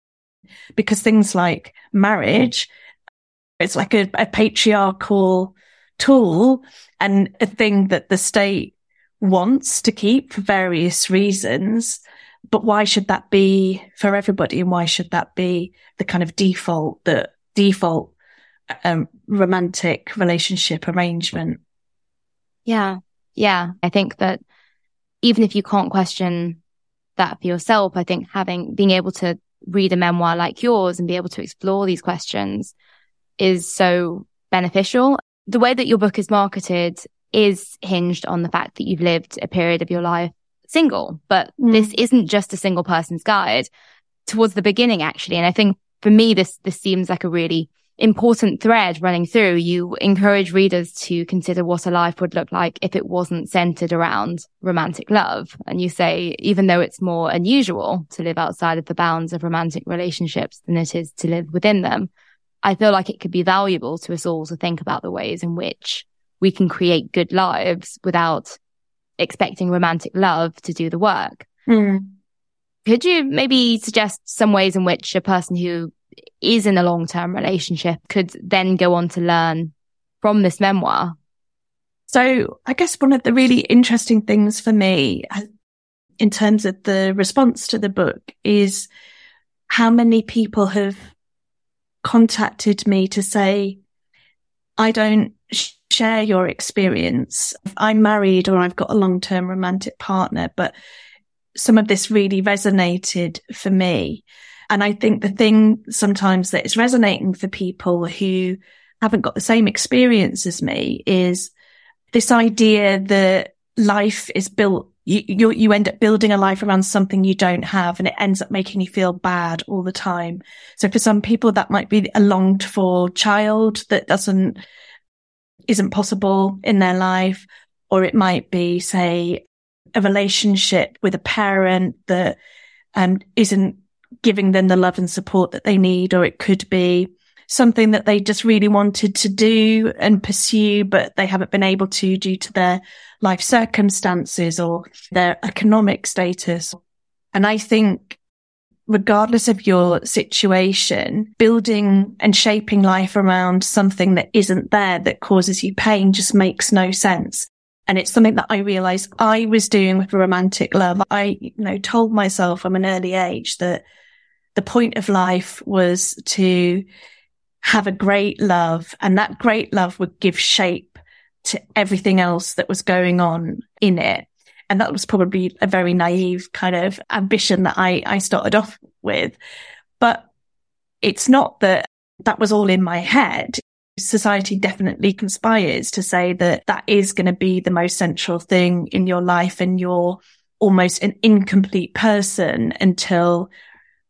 Because 0.76 1.00
things 1.00 1.34
like 1.34 1.74
marriage, 1.92 2.68
it's 3.58 3.76
like 3.76 3.94
a, 3.94 4.10
a 4.14 4.26
patriarchal 4.26 5.54
tool 5.98 6.62
and 7.00 7.34
a 7.40 7.46
thing 7.46 7.88
that 7.88 8.10
the 8.10 8.18
state 8.18 8.74
wants 9.20 9.82
to 9.82 9.92
keep 9.92 10.32
for 10.32 10.40
various 10.40 11.08
reasons. 11.08 12.00
But 12.50 12.64
why 12.64 12.84
should 12.84 13.08
that 13.08 13.30
be 13.30 13.82
for 13.96 14.14
everybody? 14.14 14.60
And 14.60 14.70
why 14.70 14.84
should 14.84 15.10
that 15.12 15.34
be 15.34 15.72
the 15.98 16.04
kind 16.04 16.22
of 16.22 16.36
default, 16.36 17.04
the 17.04 17.30
default 17.54 18.12
um, 18.84 19.08
romantic 19.26 20.16
relationship 20.16 20.88
arrangement? 20.88 21.60
Yeah. 22.64 22.98
Yeah. 23.34 23.72
I 23.82 23.88
think 23.88 24.16
that 24.18 24.40
even 25.22 25.44
if 25.44 25.54
you 25.54 25.62
can't 25.62 25.90
question 25.90 26.62
that 27.16 27.40
for 27.40 27.46
yourself, 27.46 27.96
I 27.96 28.04
think 28.04 28.28
having, 28.30 28.74
being 28.74 28.90
able 28.90 29.12
to 29.12 29.38
read 29.66 29.92
a 29.92 29.96
memoir 29.96 30.36
like 30.36 30.62
yours 30.62 30.98
and 30.98 31.08
be 31.08 31.16
able 31.16 31.28
to 31.30 31.42
explore 31.42 31.86
these 31.86 32.02
questions 32.02 32.74
is 33.38 33.72
so 33.72 34.26
beneficial 34.50 35.18
the 35.46 35.58
way 35.58 35.74
that 35.74 35.86
your 35.86 35.98
book 35.98 36.18
is 36.18 36.30
marketed 36.30 36.98
is 37.32 37.76
hinged 37.82 38.26
on 38.26 38.42
the 38.42 38.48
fact 38.48 38.76
that 38.76 38.86
you've 38.86 39.00
lived 39.00 39.38
a 39.42 39.48
period 39.48 39.82
of 39.82 39.90
your 39.90 40.02
life 40.02 40.32
single, 40.72 41.20
but 41.28 41.52
mm. 41.60 41.72
this 41.72 41.92
isn't 41.98 42.28
just 42.28 42.52
a 42.52 42.56
single 42.56 42.84
person's 42.84 43.22
guide 43.22 43.68
towards 44.26 44.54
the 44.54 44.62
beginning, 44.62 45.02
actually. 45.02 45.36
And 45.36 45.46
I 45.46 45.52
think 45.52 45.76
for 46.00 46.10
me, 46.10 46.34
this, 46.34 46.58
this 46.64 46.80
seems 46.80 47.08
like 47.08 47.24
a 47.24 47.28
really 47.28 47.68
important 47.98 48.62
thread 48.62 49.00
running 49.02 49.26
through. 49.26 49.56
You 49.56 49.94
encourage 49.96 50.52
readers 50.52 50.92
to 50.94 51.26
consider 51.26 51.64
what 51.64 51.86
a 51.86 51.90
life 51.90 52.20
would 52.20 52.34
look 52.34 52.50
like 52.50 52.78
if 52.82 52.96
it 52.96 53.06
wasn't 53.06 53.50
centered 53.50 53.92
around 53.92 54.44
romantic 54.60 55.10
love. 55.10 55.56
And 55.66 55.80
you 55.80 55.88
say, 55.88 56.34
even 56.38 56.66
though 56.66 56.80
it's 56.80 57.00
more 57.00 57.30
unusual 57.30 58.06
to 58.10 58.22
live 58.22 58.38
outside 58.38 58.78
of 58.78 58.86
the 58.86 58.94
bounds 58.94 59.32
of 59.32 59.44
romantic 59.44 59.84
relationships 59.86 60.62
than 60.66 60.76
it 60.76 60.94
is 60.94 61.12
to 61.18 61.28
live 61.28 61.52
within 61.52 61.82
them, 61.82 62.10
I 62.62 62.74
feel 62.76 62.92
like 62.92 63.10
it 63.10 63.20
could 63.20 63.30
be 63.30 63.42
valuable 63.42 63.98
to 63.98 64.12
us 64.12 64.24
all 64.24 64.46
to 64.46 64.56
think 64.56 64.80
about 64.80 65.02
the 65.02 65.10
ways 65.10 65.42
in 65.42 65.54
which 65.54 66.06
we 66.40 66.50
can 66.50 66.68
create 66.68 67.12
good 67.12 67.32
lives 67.32 67.98
without 68.02 68.58
expecting 69.22 69.70
romantic 69.70 70.12
love 70.14 70.54
to 70.62 70.72
do 70.72 70.90
the 70.90 70.98
work. 70.98 71.46
Mm. 71.68 72.08
Could 72.84 73.04
you 73.04 73.24
maybe 73.24 73.78
suggest 73.78 74.20
some 74.24 74.52
ways 74.52 74.76
in 74.76 74.84
which 74.84 75.14
a 75.14 75.20
person 75.20 75.56
who 75.56 75.92
is 76.40 76.66
in 76.66 76.76
a 76.76 76.82
long 76.82 77.06
term 77.06 77.34
relationship 77.34 77.98
could 78.08 78.36
then 78.42 78.76
go 78.76 78.94
on 78.94 79.08
to 79.10 79.20
learn 79.20 79.72
from 80.20 80.42
this 80.42 80.60
memoir? 80.60 81.14
So 82.06 82.60
I 82.66 82.74
guess 82.74 82.96
one 82.96 83.12
of 83.12 83.22
the 83.22 83.32
really 83.32 83.60
interesting 83.60 84.22
things 84.22 84.60
for 84.60 84.72
me 84.72 85.24
uh, 85.30 85.42
in 86.18 86.30
terms 86.30 86.66
of 86.66 86.82
the 86.82 87.14
response 87.16 87.68
to 87.68 87.78
the 87.78 87.88
book 87.88 88.20
is 88.44 88.88
how 89.68 89.88
many 89.88 90.22
people 90.22 90.66
have 90.66 90.98
contacted 92.02 92.86
me 92.86 93.08
to 93.08 93.22
say, 93.22 93.78
I 94.76 94.90
don't 94.90 95.34
share 95.92 96.22
your 96.22 96.48
experience. 96.48 97.54
I'm 97.76 98.02
married 98.02 98.48
or 98.48 98.58
I've 98.58 98.76
got 98.76 98.90
a 98.90 98.94
long 98.94 99.20
term 99.20 99.48
romantic 99.48 99.98
partner, 99.98 100.50
but 100.56 100.74
some 101.56 101.78
of 101.78 101.88
this 101.88 102.10
really 102.10 102.42
resonated 102.42 103.40
for 103.54 103.70
me. 103.70 104.24
And 104.70 104.82
I 104.82 104.92
think 104.92 105.22
the 105.22 105.28
thing 105.28 105.84
sometimes 105.90 106.52
that 106.52 106.64
is 106.64 106.76
resonating 106.76 107.34
for 107.34 107.48
people 107.48 108.06
who 108.06 108.56
haven't 109.02 109.20
got 109.20 109.34
the 109.34 109.40
same 109.40 109.68
experience 109.68 110.46
as 110.46 110.62
me 110.62 111.02
is 111.06 111.50
this 112.12 112.30
idea 112.30 113.00
that 113.00 113.54
life 113.76 114.30
is 114.34 114.48
built 114.48 114.92
you, 115.04 115.22
you, 115.26 115.50
you 115.50 115.72
end 115.72 115.88
up 115.88 115.98
building 115.98 116.30
a 116.30 116.36
life 116.36 116.62
around 116.62 116.84
something 116.84 117.24
you 117.24 117.34
don't 117.34 117.64
have 117.64 117.98
and 117.98 118.06
it 118.06 118.14
ends 118.18 118.40
up 118.40 118.50
making 118.50 118.80
you 118.80 118.86
feel 118.86 119.12
bad 119.12 119.62
all 119.66 119.82
the 119.82 119.92
time. 119.92 120.42
So 120.76 120.88
for 120.88 120.98
some 120.98 121.22
people, 121.22 121.52
that 121.52 121.70
might 121.70 121.88
be 121.88 122.08
a 122.14 122.20
longed 122.20 122.62
for 122.62 123.08
child 123.10 123.82
that 123.88 124.06
doesn't, 124.06 124.58
isn't 125.68 125.90
possible 125.90 126.58
in 126.62 126.78
their 126.78 126.96
life. 126.96 127.46
Or 127.90 128.04
it 128.04 128.14
might 128.14 128.50
be, 128.50 128.80
say, 128.80 129.46
a 129.94 130.00
relationship 130.00 130.96
with 131.02 131.14
a 131.14 131.18
parent 131.18 131.96
that 132.06 132.38
um, 132.94 133.18
isn't 133.36 133.76
giving 134.22 134.52
them 134.52 134.68
the 134.68 134.76
love 134.76 134.98
and 134.98 135.10
support 135.10 135.50
that 135.50 135.64
they 135.64 135.76
need. 135.78 136.14
Or 136.14 136.24
it 136.24 136.38
could 136.38 136.68
be 136.70 137.08
something 137.48 137.90
that 137.90 138.06
they 138.06 138.18
just 138.18 138.44
really 138.44 138.68
wanted 138.68 139.14
to 139.16 139.28
do 139.28 139.92
and 139.98 140.22
pursue, 140.22 140.84
but 140.84 141.14
they 141.16 141.26
haven't 141.26 141.50
been 141.50 141.62
able 141.62 141.86
to 141.86 142.16
due 142.16 142.36
to 142.36 142.52
their 142.52 142.80
life 143.20 143.42
circumstances 143.42 144.58
or 144.58 144.84
their 145.10 145.38
economic 145.44 146.06
status. 146.06 146.74
And 147.34 147.46
I 147.46 147.58
think 147.58 148.18
regardless 148.86 149.48
of 149.48 149.66
your 149.66 150.04
situation, 150.04 151.34
building 151.38 152.16
and 152.20 152.34
shaping 152.34 152.82
life 152.82 153.16
around 153.16 153.64
something 153.64 154.16
that 154.16 154.30
isn't 154.32 154.70
there 154.70 154.98
that 154.98 155.20
causes 155.20 155.62
you 155.62 155.74
pain 155.74 156.12
just 156.12 156.34
makes 156.34 156.72
no 156.72 156.90
sense. 156.90 157.46
And 157.86 157.98
it's 157.98 158.12
something 158.12 158.36
that 158.36 158.46
I 158.48 158.58
realized 158.58 159.12
I 159.18 159.46
was 159.46 159.68
doing 159.68 159.98
with 159.98 160.12
romantic 160.12 160.74
love. 160.74 161.02
I, 161.10 161.36
you 161.40 161.52
know, 161.56 161.78
told 161.78 162.12
myself 162.12 162.60
from 162.60 162.76
an 162.76 162.86
early 162.86 163.14
age 163.14 163.58
that 163.58 163.84
the 164.54 164.62
point 164.62 164.96
of 164.96 165.08
life 165.08 165.62
was 165.66 166.14
to 166.26 166.84
have 167.60 167.86
a 167.86 167.92
great 167.92 168.40
love 168.40 168.94
and 169.00 169.18
that 169.18 169.38
great 169.38 169.72
love 169.72 169.98
would 169.98 170.18
give 170.20 170.38
shape 170.38 170.98
to 171.44 171.60
everything 171.74 172.20
else 172.20 172.54
that 172.54 172.68
was 172.68 172.82
going 172.82 173.20
on 173.20 173.60
in 173.80 173.98
it. 173.98 174.26
And 174.72 174.80
that 174.80 174.90
was 174.90 175.04
probably 175.04 175.54
a 175.60 175.66
very 175.66 175.92
naive 175.92 176.50
kind 176.52 176.74
of 176.74 176.98
ambition 177.10 177.64
that 177.64 177.74
I, 177.76 178.02
I 178.06 178.16
started 178.16 178.54
off 178.54 178.78
with. 179.02 179.36
But 180.00 180.24
it's 181.02 181.28
not 181.28 181.60
that 181.60 181.84
that 182.20 182.38
was 182.38 182.52
all 182.52 182.70
in 182.70 182.82
my 182.82 182.96
head. 182.96 183.58
Society 183.98 184.56
definitely 184.58 185.12
conspires 185.12 185.90
to 185.90 186.02
say 186.02 186.32
that 186.32 186.64
that 186.68 186.84
is 186.86 187.12
going 187.12 187.26
to 187.26 187.34
be 187.34 187.60
the 187.60 187.70
most 187.70 187.98
central 187.98 188.38
thing 188.38 188.86
in 188.86 189.06
your 189.06 189.20
life 189.20 189.60
and 189.60 189.78
you're 189.78 190.18
almost 190.58 191.02
an 191.02 191.16
incomplete 191.22 191.92
person 191.92 192.72
until 192.80 193.50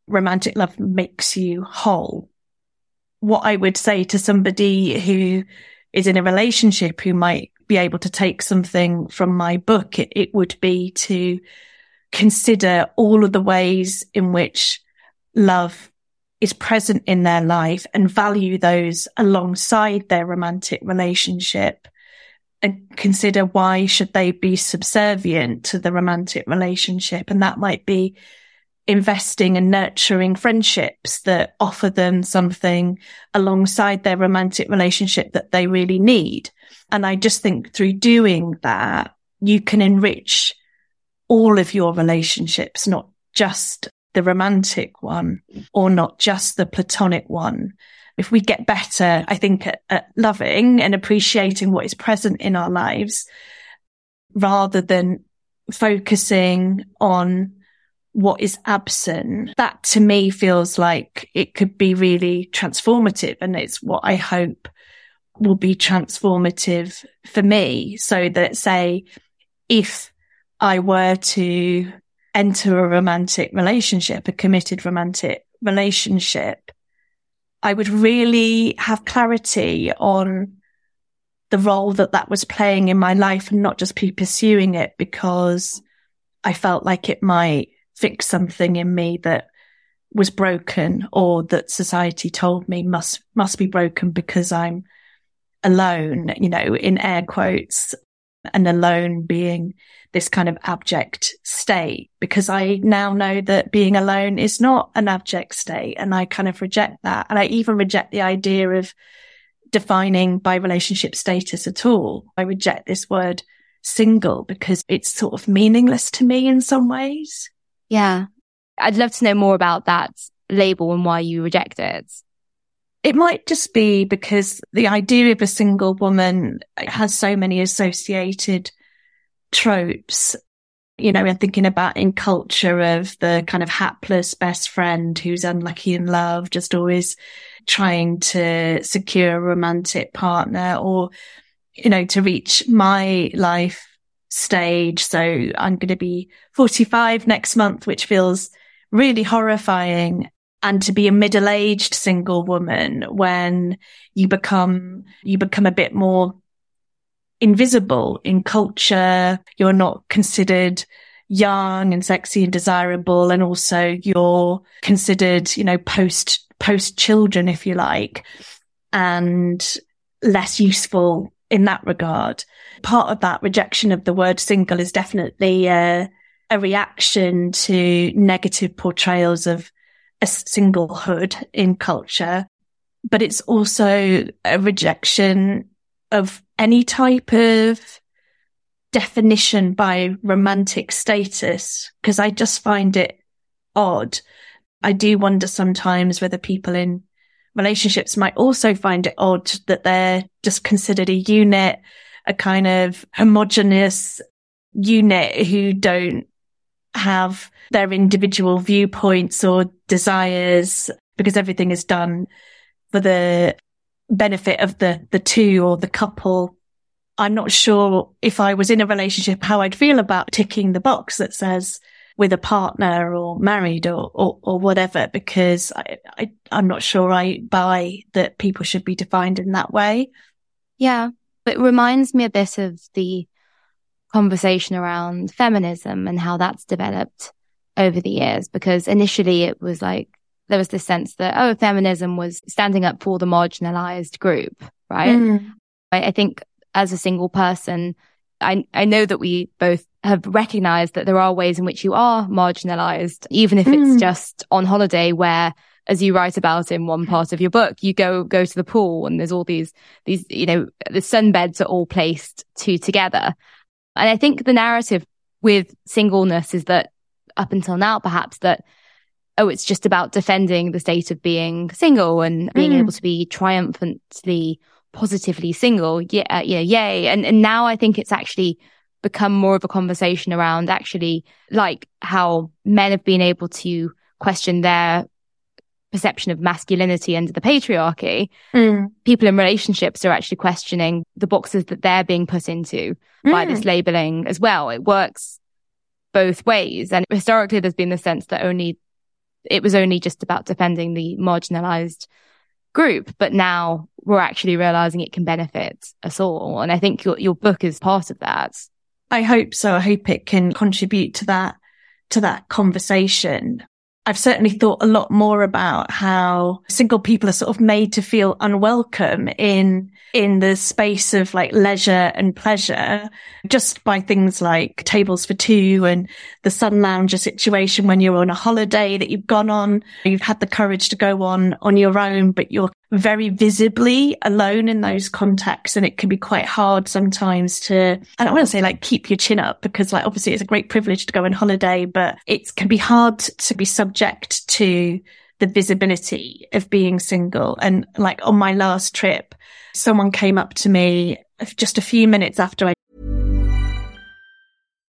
romantic 0.07 0.57
love 0.57 0.79
makes 0.79 1.37
you 1.37 1.65
whole 1.65 2.29
what 3.19 3.45
I 3.45 3.57
would 3.57 3.77
say 3.77 4.05
to 4.05 4.19
somebody 4.19 5.01
who 5.01 5.43
is 5.93 6.07
in 6.07 6.17
a 6.17 6.23
relationship 6.23 7.01
who 7.01 7.15
might 7.15 7.51
be 7.73 7.79
able 7.79 7.99
to 7.99 8.11
take 8.11 8.43
something 8.43 9.09
from 9.09 9.35
my 9.35 9.57
book, 9.57 9.99
it, 9.99 10.13
it 10.15 10.35
would 10.35 10.55
be 10.61 10.91
to 10.91 11.41
consider 12.11 12.85
all 12.97 13.25
of 13.25 13.33
the 13.33 13.41
ways 13.41 14.05
in 14.13 14.31
which 14.31 14.83
love 15.35 15.91
is 16.39 16.53
present 16.53 17.03
in 17.07 17.23
their 17.23 17.41
life 17.41 17.87
and 17.95 18.11
value 18.11 18.59
those 18.59 19.09
alongside 19.17 20.07
their 20.11 20.27
romantic 20.27 20.81
relationship 20.83 21.89
and 22.61 22.95
consider 22.95 23.47
why 23.47 23.87
should 23.87 24.13
they 24.13 24.33
be 24.33 24.55
subservient 24.55 25.65
to 25.65 25.79
the 25.79 25.93
romantic 25.93 26.45
relationship. 26.47 27.31
And 27.31 27.43
that 27.43 27.59
might 27.59 27.87
be 27.87 28.17
investing 28.87 29.57
and 29.57 29.71
nurturing 29.71 30.35
friendships 30.35 31.23
that 31.23 31.55
offer 31.59 31.89
them 31.89 32.23
something 32.23 32.99
alongside 33.33 34.05
their 34.05 34.19
romantic 34.19 34.69
relationship 34.69 35.33
that 35.33 35.53
they 35.53 35.67
really 35.67 35.99
need 35.99 36.51
and 36.93 37.05
i 37.05 37.17
just 37.17 37.43
think 37.43 37.73
through 37.73 37.93
doing 37.93 38.57
that 38.63 39.15
you 39.41 39.61
can 39.61 39.83
enrich 39.83 40.55
all 41.29 41.59
of 41.59 41.75
your 41.75 41.93
relationships 41.93 42.87
not 42.87 43.09
just 43.35 43.89
the 44.15 44.23
romantic 44.23 45.03
one 45.03 45.43
or 45.73 45.91
not 45.91 46.19
just 46.19 46.57
the 46.57 46.67
platonic 46.67 47.29
one. 47.29 47.75
If 48.19 48.31
we 48.31 48.41
get 48.41 48.67
better, 48.67 49.25
I 49.27 49.37
think 49.37 49.67
at, 49.67 49.83
at 49.89 50.09
loving 50.17 50.83
and 50.83 50.95
appreciating 50.95 51.73
what 51.73 51.87
is 51.87 51.95
present 51.95 52.41
in 52.41 52.57
our 52.57 52.71
lives 52.71 53.27
rather 54.35 54.81
than 54.81 55.25
focusing 55.71 56.85
on 57.01 57.55
what 58.13 58.43
is 58.43 58.59
absent, 58.67 59.55
that 59.57 59.83
to 59.83 60.01
me 60.01 60.29
feels 60.29 60.79
like 60.79 61.31
it 61.33 61.55
could 61.55 61.79
be 61.79 61.95
really 61.95 62.51
transformative. 62.53 63.39
And 63.41 63.57
it's 63.57 63.83
what 63.83 64.01
I 64.05 64.17
hope 64.17 64.69
will 65.39 65.55
be 65.55 65.75
transformative 65.75 67.05
for 67.27 67.43
me. 67.43 67.97
So 67.97 68.29
that 68.29 68.57
say, 68.57 69.05
if 69.69 70.13
I 70.61 70.79
were 70.79 71.17
to 71.17 71.93
enter 72.35 72.79
a 72.79 72.89
romantic 72.89 73.51
relationship, 73.53 74.29
a 74.29 74.33
committed 74.33 74.85
romantic 74.85 75.45
relationship, 75.61 76.71
I 77.63 77.73
would 77.73 77.89
really 77.89 78.75
have 78.79 79.05
clarity 79.05 79.93
on 79.93 80.59
the 81.51 81.59
role 81.59 81.93
that 81.93 82.13
that 82.13 82.31
was 82.31 82.45
playing 82.45 82.89
in 82.89 82.99
my 82.99 83.15
life 83.15 83.51
and 83.51 83.63
not 83.63 83.79
just 83.79 83.95
be 83.95 84.11
pursuing 84.11 84.75
it 84.75 84.95
because 84.99 85.83
I 86.43 86.55
felt 86.55 86.85
like 86.85 87.09
it 87.09 87.23
might 87.23 87.69
fix 87.95 88.27
something 88.27 88.77
in 88.77 88.95
me 88.95 89.19
that 89.23 89.49
was 90.15 90.31
broken 90.31 91.09
or 91.13 91.43
that 91.45 91.71
society 91.71 92.31
told 92.31 92.69
me 92.69 92.83
must, 92.83 93.23
must 93.35 93.59
be 93.59 93.67
broken 93.67 94.11
because 94.11 94.51
I'm 94.51 94.85
alone, 95.65 96.33
you 96.39 96.49
know, 96.49 96.75
in 96.77 96.99
air 96.99 97.23
quotes 97.23 97.95
and 98.53 98.67
alone 98.67 99.23
being 99.23 99.75
this 100.13 100.29
kind 100.29 100.49
of 100.49 100.59
abject 100.63 101.35
state 101.43 102.11
because 102.21 102.49
I 102.49 102.77
now 102.83 103.13
know 103.15 103.41
that 103.41 103.73
being 103.73 103.97
alone 103.97 104.39
is 104.39 104.61
not 104.61 104.91
an 104.95 105.09
abject 105.09 105.55
state. 105.55 105.95
And 105.99 106.15
I 106.15 106.27
kind 106.27 106.49
of 106.49 106.61
reject 106.61 106.99
that. 107.03 107.27
And 107.31 107.39
I 107.39 107.47
even 107.47 107.77
reject 107.77 108.13
the 108.13 108.23
idea 108.23 108.69
of 108.69 108.93
defining 109.71 110.39
by 110.39 110.57
relationship 110.57 111.15
status 111.15 111.67
at 111.67 111.87
all. 111.87 112.27
I 112.37 112.43
reject 112.43 112.87
this 112.87 113.09
word 113.09 113.43
single 113.83 114.45
because 114.45 114.85
it's 114.89 115.11
sort 115.11 115.35
of 115.35 115.49
meaningless 115.49 116.11
to 116.13 116.25
me 116.25 116.47
in 116.47 116.61
some 116.61 116.89
ways. 116.89 117.51
Yeah. 117.89 118.27
I'd 118.79 118.97
love 118.97 119.13
to 119.13 119.25
know 119.25 119.35
more 119.35 119.55
about 119.55 119.87
that 119.87 120.13
label 120.51 120.93
and 120.93 121.05
why 121.05 121.21
you 121.21 121.43
reject 121.43 121.79
it. 121.79 122.13
It 123.03 123.17
might 123.17 123.47
just 123.47 123.75
be 123.75 124.05
because 124.05 124.61
the 124.73 124.89
idea 124.89 125.33
of 125.33 125.43
a 125.43 125.47
single 125.47 125.95
woman 125.95 126.61
has 126.77 127.15
so 127.15 127.37
many 127.37 127.61
associated 127.61 128.71
tropes. 129.51 130.37
You 130.99 131.11
know, 131.11 131.25
I'm 131.25 131.37
thinking 131.37 131.67
about 131.67 131.97
in 131.97 132.13
culture 132.13 132.81
of 132.81 133.19
the 133.19 133.43
kind 133.47 133.63
of 133.63 133.69
hapless 133.69 134.35
best 134.35 134.71
friend 134.71 135.19
who's 135.19 135.43
unlucky 135.43 135.95
in 135.95 136.07
love, 136.07 136.51
just 136.51 136.75
always 136.75 137.17
trying 137.67 138.21
to 138.21 138.85
secure 138.85 139.37
a 139.37 139.41
romantic 139.41 140.13
partner 140.13 140.77
or, 140.81 141.11
you 141.75 141.91
know, 141.91 142.05
to 142.05 142.23
reach 142.23 142.69
my 142.69 143.31
life 143.35 143.85
stage. 144.29 145.05
So 145.05 145.19
I'm 145.19 145.77
going 145.77 145.89
to 145.89 145.97
be 145.97 146.31
45 146.53 147.27
next 147.27 147.57
month, 147.57 147.87
which 147.87 148.07
feels 148.07 148.51
really 148.93 149.23
horrifying 149.23 150.31
and 150.63 150.81
to 150.83 150.93
be 150.93 151.09
a 151.09 151.13
middle-aged 151.13 151.93
single 151.93 152.45
woman 152.45 153.03
when 153.09 153.79
you 154.15 154.29
become, 154.29 155.05
you 155.23 155.39
become 155.39 155.67
a 155.67 155.73
bit 155.73 155.93
more 155.93 156.35
invisible 157.41 158.21
in 158.23 158.45
culture. 158.45 159.41
You're 159.57 159.73
not 159.73 160.05
considered 160.09 160.85
young 161.29 161.93
and 161.93 162.05
sexy 162.05 162.45
and 162.45 162.53
desirable. 162.53 163.31
And 163.31 163.43
also 163.43 163.99
you're 164.03 164.63
considered, 164.83 165.57
you 165.57 165.65
know, 165.65 165.79
post, 165.79 166.47
post 166.61 166.97
children, 166.97 167.49
if 167.49 167.67
you 167.67 167.75
like, 167.75 168.25
and 168.93 169.77
less 170.23 170.61
useful 170.61 171.33
in 171.51 171.65
that 171.65 171.85
regard. 171.85 172.45
Part 172.83 173.11
of 173.11 173.21
that 173.21 173.43
rejection 173.43 173.91
of 173.91 174.05
the 174.05 174.15
word 174.15 174.39
single 174.39 174.79
is 174.79 174.93
definitely 174.93 175.67
a, 175.67 176.09
a 176.51 176.59
reaction 176.61 177.51
to 177.53 178.13
negative 178.15 178.77
portrayals 178.77 179.47
of 179.47 179.73
a 180.23 180.25
singlehood 180.25 181.45
in 181.53 181.75
culture, 181.75 182.47
but 183.11 183.23
it's 183.23 183.41
also 183.43 184.25
a 184.45 184.59
rejection 184.59 185.69
of 186.13 186.41
any 186.59 186.85
type 186.85 187.33
of 187.33 187.81
definition 188.93 189.73
by 189.73 190.15
romantic 190.23 190.93
status 190.93 191.91
because 192.01 192.19
I 192.19 192.31
just 192.31 192.63
find 192.63 192.97
it 192.97 193.19
odd. 193.75 194.21
I 194.83 194.93
do 194.93 195.19
wonder 195.19 195.49
sometimes 195.49 196.21
whether 196.21 196.39
people 196.39 196.75
in 196.75 197.03
relationships 197.55 198.17
might 198.17 198.37
also 198.37 198.75
find 198.75 199.07
it 199.07 199.15
odd 199.19 199.47
that 199.67 199.83
they're 199.83 200.25
just 200.43 200.63
considered 200.63 201.11
a 201.11 201.15
unit, 201.15 201.81
a 202.27 202.35
kind 202.35 202.67
of 202.67 203.05
homogenous 203.13 204.21
unit 204.73 205.47
who 205.47 205.73
don't 205.73 206.27
have 206.95 207.51
their 207.71 207.93
individual 207.93 208.59
viewpoints 208.59 209.45
or 209.45 209.67
desires 209.89 210.91
because 211.17 211.37
everything 211.37 211.71
is 211.71 211.85
done 211.85 212.27
for 212.91 213.01
the 213.01 213.57
benefit 214.11 214.61
of 214.61 214.79
the, 214.79 215.07
the 215.11 215.19
two 215.19 215.65
or 215.65 215.77
the 215.77 215.89
couple. 215.89 216.57
I'm 217.19 217.35
not 217.35 217.51
sure 217.51 218.11
if 218.21 218.41
I 218.41 218.55
was 218.55 218.71
in 218.71 218.81
a 218.81 218.87
relationship, 218.87 219.43
how 219.43 219.61
I'd 219.61 219.75
feel 219.75 219.99
about 219.99 220.33
ticking 220.33 220.73
the 220.73 220.81
box 220.81 221.19
that 221.19 221.35
says 221.35 221.81
with 222.17 222.33
a 222.33 222.39
partner 222.39 223.15
or 223.15 223.39
married 223.39 223.87
or, 223.87 224.11
or, 224.13 224.39
or 224.43 224.59
whatever, 224.59 225.09
because 225.13 225.73
I, 225.75 225.99
I, 226.19 226.33
I'm 226.51 226.69
not 226.69 226.83
sure 226.83 227.11
I 227.11 227.39
buy 227.39 228.01
that 228.13 228.39
people 228.39 228.65
should 228.65 228.85
be 228.85 228.95
defined 228.95 229.39
in 229.39 229.53
that 229.53 229.73
way. 229.73 230.11
Yeah. 230.79 231.11
It 231.47 231.59
reminds 231.59 232.15
me 232.15 232.25
a 232.25 232.31
bit 232.31 232.59
of 232.59 232.81
the 232.95 233.27
conversation 234.13 234.77
around 234.77 235.33
feminism 235.33 236.07
and 236.07 236.19
how 236.19 236.37
that's 236.37 236.65
developed 236.65 237.33
over 237.77 238.01
the 238.01 238.11
years, 238.11 238.49
because 238.49 238.87
initially 238.89 239.45
it 239.45 239.61
was 239.61 239.81
like, 239.81 240.09
there 240.49 240.59
was 240.59 240.69
this 240.69 240.85
sense 240.85 241.15
that, 241.15 241.35
oh, 241.37 241.55
feminism 241.55 242.17
was 242.17 242.43
standing 242.47 242.85
up 242.85 243.03
for 243.03 243.19
the 243.19 243.27
marginalized 243.27 244.19
group, 244.19 244.63
right? 244.91 245.09
Mm. 245.09 245.53
I, 245.91 246.05
I 246.05 246.11
think 246.11 246.43
as 246.75 246.93
a 246.93 246.99
single 246.99 247.29
person, 247.29 247.95
I, 248.41 248.65
I 248.75 248.85
know 248.85 249.07
that 249.07 249.19
we 249.19 249.49
both 249.59 249.87
have 250.05 250.27
recognized 250.27 250.95
that 250.95 251.07
there 251.07 251.19
are 251.19 251.33
ways 251.33 251.59
in 251.59 251.65
which 251.65 251.85
you 251.85 251.95
are 251.95 252.27
marginalized, 252.27 253.27
even 253.31 253.57
if 253.57 253.67
mm. 253.67 253.93
it's 253.93 254.01
just 254.01 254.45
on 254.51 254.67
holiday 254.67 255.13
where, 255.13 255.55
as 255.87 256.03
you 256.03 256.15
write 256.15 256.37
about 256.37 256.71
in 256.71 256.87
one 256.87 257.07
part 257.07 257.33
of 257.33 257.41
your 257.41 257.51
book, 257.51 257.83
you 257.83 257.95
go, 257.95 258.25
go 258.25 258.45
to 258.45 258.55
the 258.55 258.65
pool 258.65 259.07
and 259.07 259.19
there's 259.19 259.33
all 259.33 259.45
these, 259.45 259.73
these, 260.05 260.27
you 260.29 260.47
know, 260.47 260.67
the 260.91 261.01
sunbeds 261.01 261.61
are 261.61 261.65
all 261.65 261.87
placed 261.87 262.45
two 262.57 262.79
together. 262.79 263.35
And 263.97 264.09
I 264.09 264.17
think 264.17 264.45
the 264.45 264.53
narrative 264.53 265.05
with 265.41 265.75
singleness 265.87 266.55
is 266.55 266.65
that 266.65 266.93
up 267.37 267.53
until 267.53 267.77
now, 267.77 267.99
perhaps 267.99 268.39
that 268.39 268.65
oh, 269.39 269.49
it's 269.49 269.65
just 269.65 269.87
about 269.87 270.13
defending 270.13 270.73
the 270.73 270.81
state 270.81 271.11
of 271.11 271.23
being 271.23 271.71
single 271.71 272.21
and 272.21 272.53
being 272.53 272.73
mm. 272.73 272.79
able 272.79 272.93
to 272.93 273.03
be 273.03 273.25
triumphantly, 273.27 274.61
positively 274.93 275.53
single. 275.53 276.03
Yeah, 276.03 276.27
uh, 276.29 276.43
yeah, 276.45 276.61
yay. 276.61 277.09
And, 277.09 277.25
and 277.25 277.41
now 277.41 277.67
I 277.67 277.77
think 277.77 277.99
it's 277.99 278.13
actually 278.13 278.59
become 279.03 279.33
more 279.33 279.57
of 279.57 279.65
a 279.65 279.69
conversation 279.69 280.33
around 280.33 280.71
actually 280.71 281.25
like 281.51 281.89
how 282.03 282.51
men 282.65 282.93
have 282.93 283.05
been 283.05 283.21
able 283.21 283.49
to 283.49 283.93
question 284.21 284.61
their 284.61 285.07
perception 285.93 286.33
of 286.33 286.41
masculinity 286.41 287.17
under 287.17 287.33
the 287.33 287.41
patriarchy. 287.41 288.29
Mm. 288.55 288.89
People 289.05 289.29
in 289.29 289.37
relationships 289.37 290.05
are 290.05 290.11
actually 290.11 290.39
questioning 290.39 291.05
the 291.17 291.27
boxes 291.27 291.67
that 291.67 291.83
they're 291.83 292.05
being 292.05 292.27
put 292.27 292.49
into 292.49 292.97
mm. 293.25 293.31
by 293.31 293.45
this 293.45 293.65
labeling 293.65 294.27
as 294.27 294.41
well. 294.41 294.71
It 294.71 294.83
works 294.83 295.39
both 296.13 296.45
ways. 296.47 296.93
And 296.93 297.05
historically, 297.11 297.61
there's 297.61 297.75
been 297.75 297.91
the 297.91 297.99
sense 297.99 298.27
that 298.27 298.45
only 298.45 298.79
it 299.51 299.63
was 299.63 299.75
only 299.75 299.99
just 300.01 300.23
about 300.23 300.47
defending 300.47 300.95
the 300.95 301.17
marginalized 301.19 302.07
group, 302.73 303.15
but 303.19 303.33
now 303.33 303.89
we're 304.05 304.19
actually 304.19 304.57
realizing 304.57 305.01
it 305.01 305.13
can 305.13 305.25
benefit 305.25 305.85
us 306.03 306.21
all. 306.21 306.61
And 306.61 306.73
I 306.73 306.79
think 306.79 307.05
your, 307.05 307.19
your 307.19 307.35
book 307.35 307.65
is 307.65 307.79
part 307.79 308.11
of 308.11 308.19
that. 308.21 308.57
I 309.11 309.23
hope 309.23 309.53
so. 309.53 309.75
I 309.75 309.81
hope 309.81 310.09
it 310.09 310.27
can 310.27 310.53
contribute 310.53 311.15
to 311.15 311.27
that 311.27 311.57
to 312.11 312.21
that 312.23 312.49
conversation. 312.49 313.65
I've 314.05 314.19
certainly 314.19 314.51
thought 314.51 314.83
a 314.83 314.87
lot 314.87 315.11
more 315.13 315.43
about 315.43 315.91
how 315.91 316.63
single 316.69 316.99
people 316.99 317.29
are 317.29 317.33
sort 317.33 317.55
of 317.55 317.61
made 317.61 317.93
to 317.93 318.03
feel 318.03 318.37
unwelcome 318.41 319.29
in 319.39 319.93
in 320.13 320.41
the 320.41 320.57
space 320.57 321.15
of 321.15 321.33
like 321.35 321.53
leisure 321.53 322.13
and 322.15 322.37
pleasure 322.37 323.09
just 323.49 323.83
by 323.85 324.01
things 324.01 324.43
like 324.43 324.85
tables 324.85 325.25
for 325.25 325.35
two 325.35 325.87
and 325.87 326.09
the 326.43 326.51
sun 326.51 326.83
lounger 326.83 327.17
situation 327.17 327.87
when 327.87 328.01
you're 328.01 328.17
on 328.17 328.29
a 328.29 328.35
holiday 328.35 328.99
that 328.99 329.09
you've 329.09 329.27
gone 329.27 329.49
on. 329.49 329.83
You've 330.05 330.21
had 330.21 330.41
the 330.41 330.47
courage 330.47 330.89
to 330.91 330.97
go 330.97 331.23
on 331.23 331.57
on 331.63 331.77
your 331.77 331.99
own, 331.99 332.33
but 332.33 332.53
you're 332.53 332.71
very 332.93 333.31
visibly 333.31 334.17
alone 334.23 334.69
in 334.69 334.83
those 334.83 335.09
contexts. 335.09 335.77
And 335.77 335.87
it 335.87 335.97
can 335.97 336.09
be 336.09 336.19
quite 336.19 336.45
hard 336.45 336.87
sometimes 336.89 337.59
to, 337.61 337.99
I 338.19 338.25
don't 338.25 338.35
want 338.35 338.47
to 338.47 338.51
say 338.51 338.63
like 338.63 338.83
keep 338.83 339.09
your 339.09 339.17
chin 339.17 339.39
up 339.39 339.63
because 339.63 339.93
like 339.93 340.07
obviously 340.07 340.35
it's 340.35 340.43
a 340.43 340.47
great 340.47 340.69
privilege 340.69 341.07
to 341.07 341.13
go 341.13 341.25
on 341.25 341.33
holiday, 341.33 341.87
but 341.87 342.19
it 342.27 342.55
can 342.55 342.69
be 342.69 342.77
hard 342.77 343.19
to 343.19 343.55
be 343.55 343.65
subject 343.65 344.47
to 344.49 345.01
the 345.39 345.47
visibility 345.47 346.47
of 346.53 346.71
being 346.71 347.01
single. 347.01 347.59
And 347.61 347.87
like 347.97 348.21
on 348.25 348.37
my 348.37 348.53
last 348.53 348.95
trip, 348.95 349.35
someone 349.75 350.13
came 350.13 350.37
up 350.37 350.55
to 350.55 350.69
me 350.69 351.25
just 351.57 351.79
a 351.79 351.83
few 351.83 352.07
minutes 352.07 352.39
after 352.39 352.67
I 352.67 352.75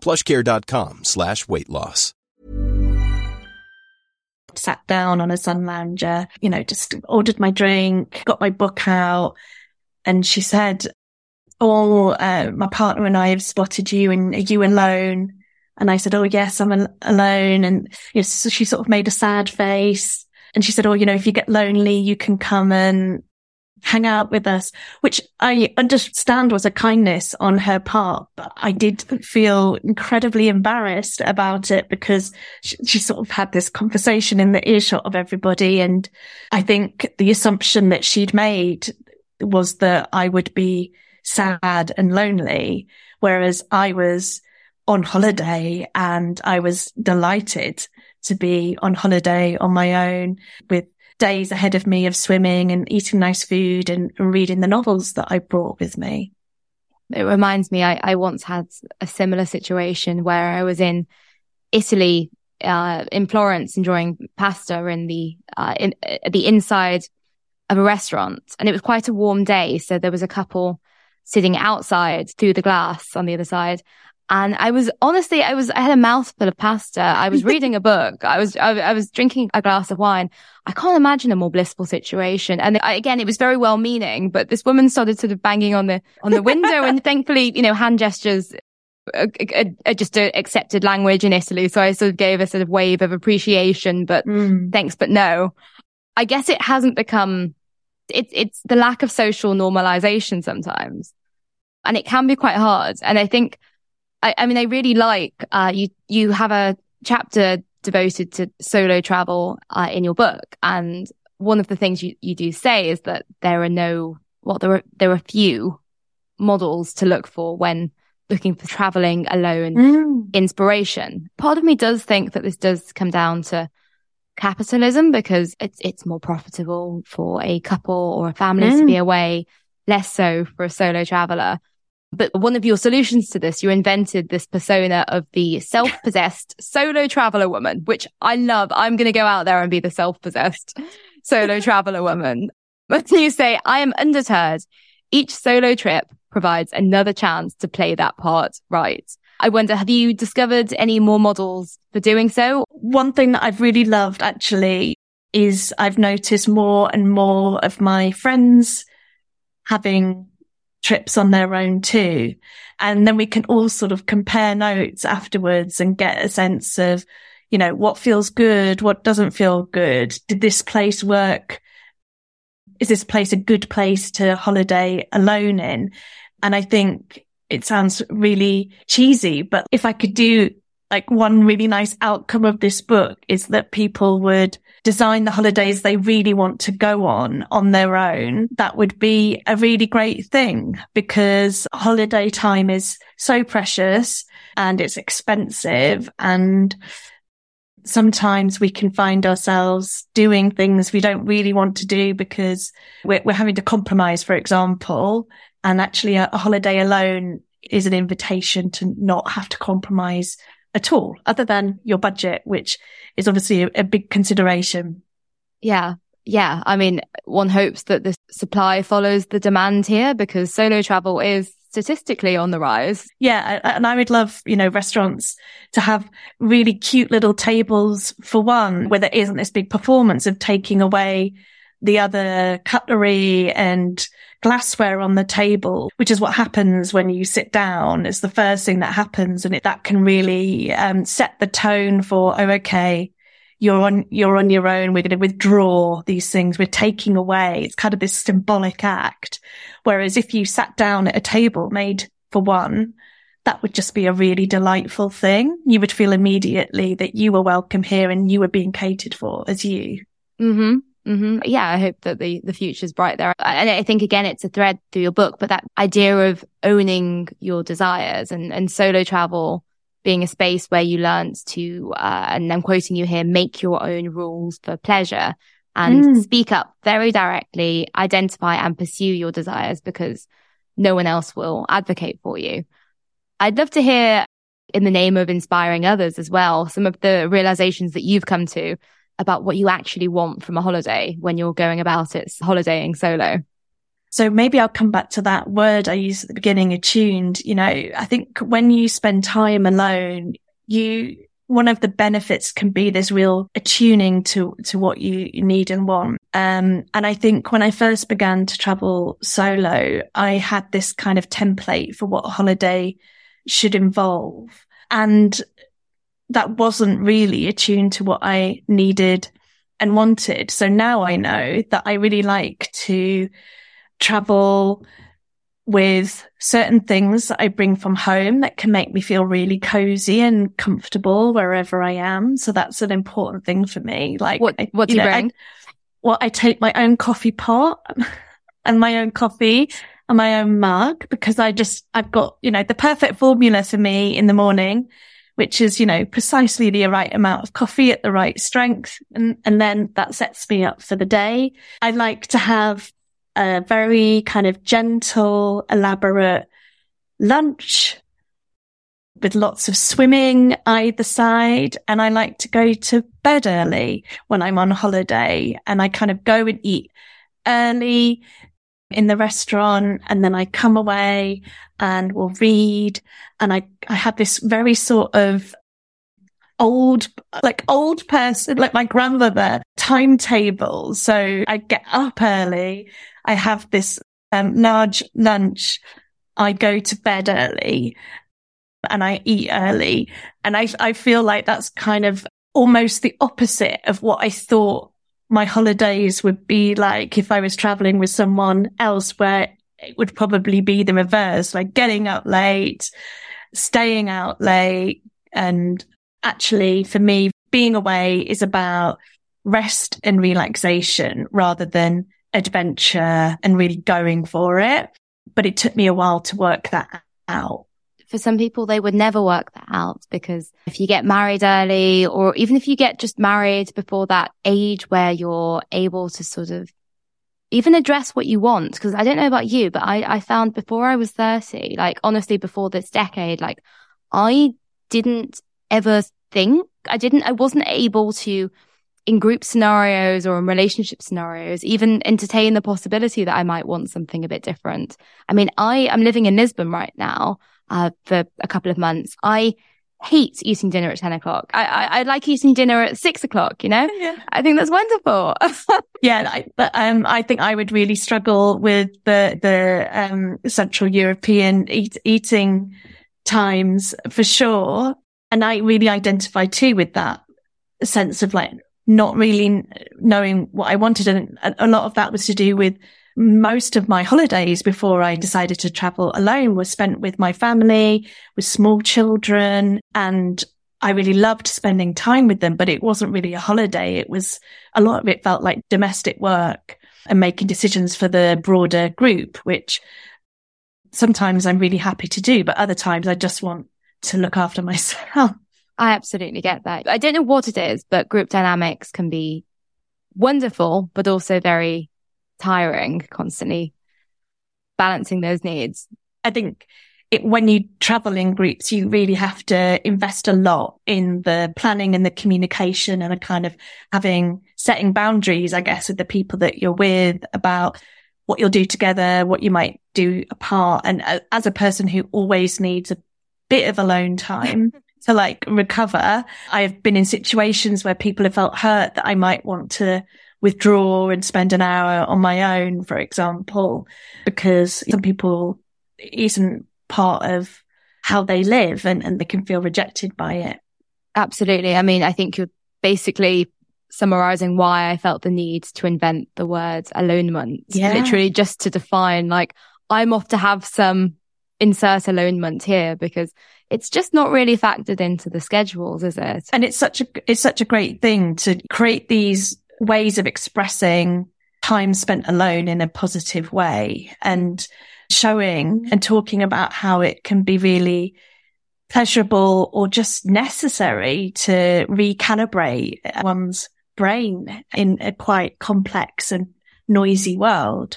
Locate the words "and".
10.04-10.26, 13.04-13.16, 14.10-14.34, 15.76-15.90, 17.64-17.88, 20.54-20.64, 22.72-23.22, 35.80-36.08, 41.96-42.14, 45.94-46.40, 52.72-52.90, 53.88-54.10, 68.58-68.68, 74.32-74.54, 82.60-82.78, 86.84-87.02, 101.84-101.96, 103.02-103.18, 110.62-111.08, 139.62-139.70, 156.92-157.10, 162.78-163.06, 165.80-165.96, 176.42-176.54, 194.56-194.80, 196.18-196.74, 205.64-205.80, 223.62-223.86, 233.52-234.06, 239.44-239.54, 258.10-258.30, 263.40-263.68, 268.30-268.52, 268.52-268.70, 272.28-272.52, 275.74-276.04, 278.54-278.78, 305.70-305.86, 306.92-307.06, 314.90-315.40, 319.78-319.96, 330.20-330.56, 338.64-338.80, 340.08-340.16, 349.14-349.38, 349.46-349.58, 361.88-362.02, 365.66-365.80, 366.46-366.60, 370.06-370.24, 371.78-372.12, 373.38-373.52, 388.88-389.02, 390.44-390.56, 405.32-405.82, 410.02-410.20, 413.42-413.56, 465.30-465.44, 471.08-471.38, 479.94-480.42, 487.06-487.20, 511.94-512.06, 513.02-513.12, 520.84-521.02, 531.10-531.24, 538.86-539.04, 539.04-539.18, 556.52-556.64, 564.22-564.66, 565.92-566.02, 576.32-576.54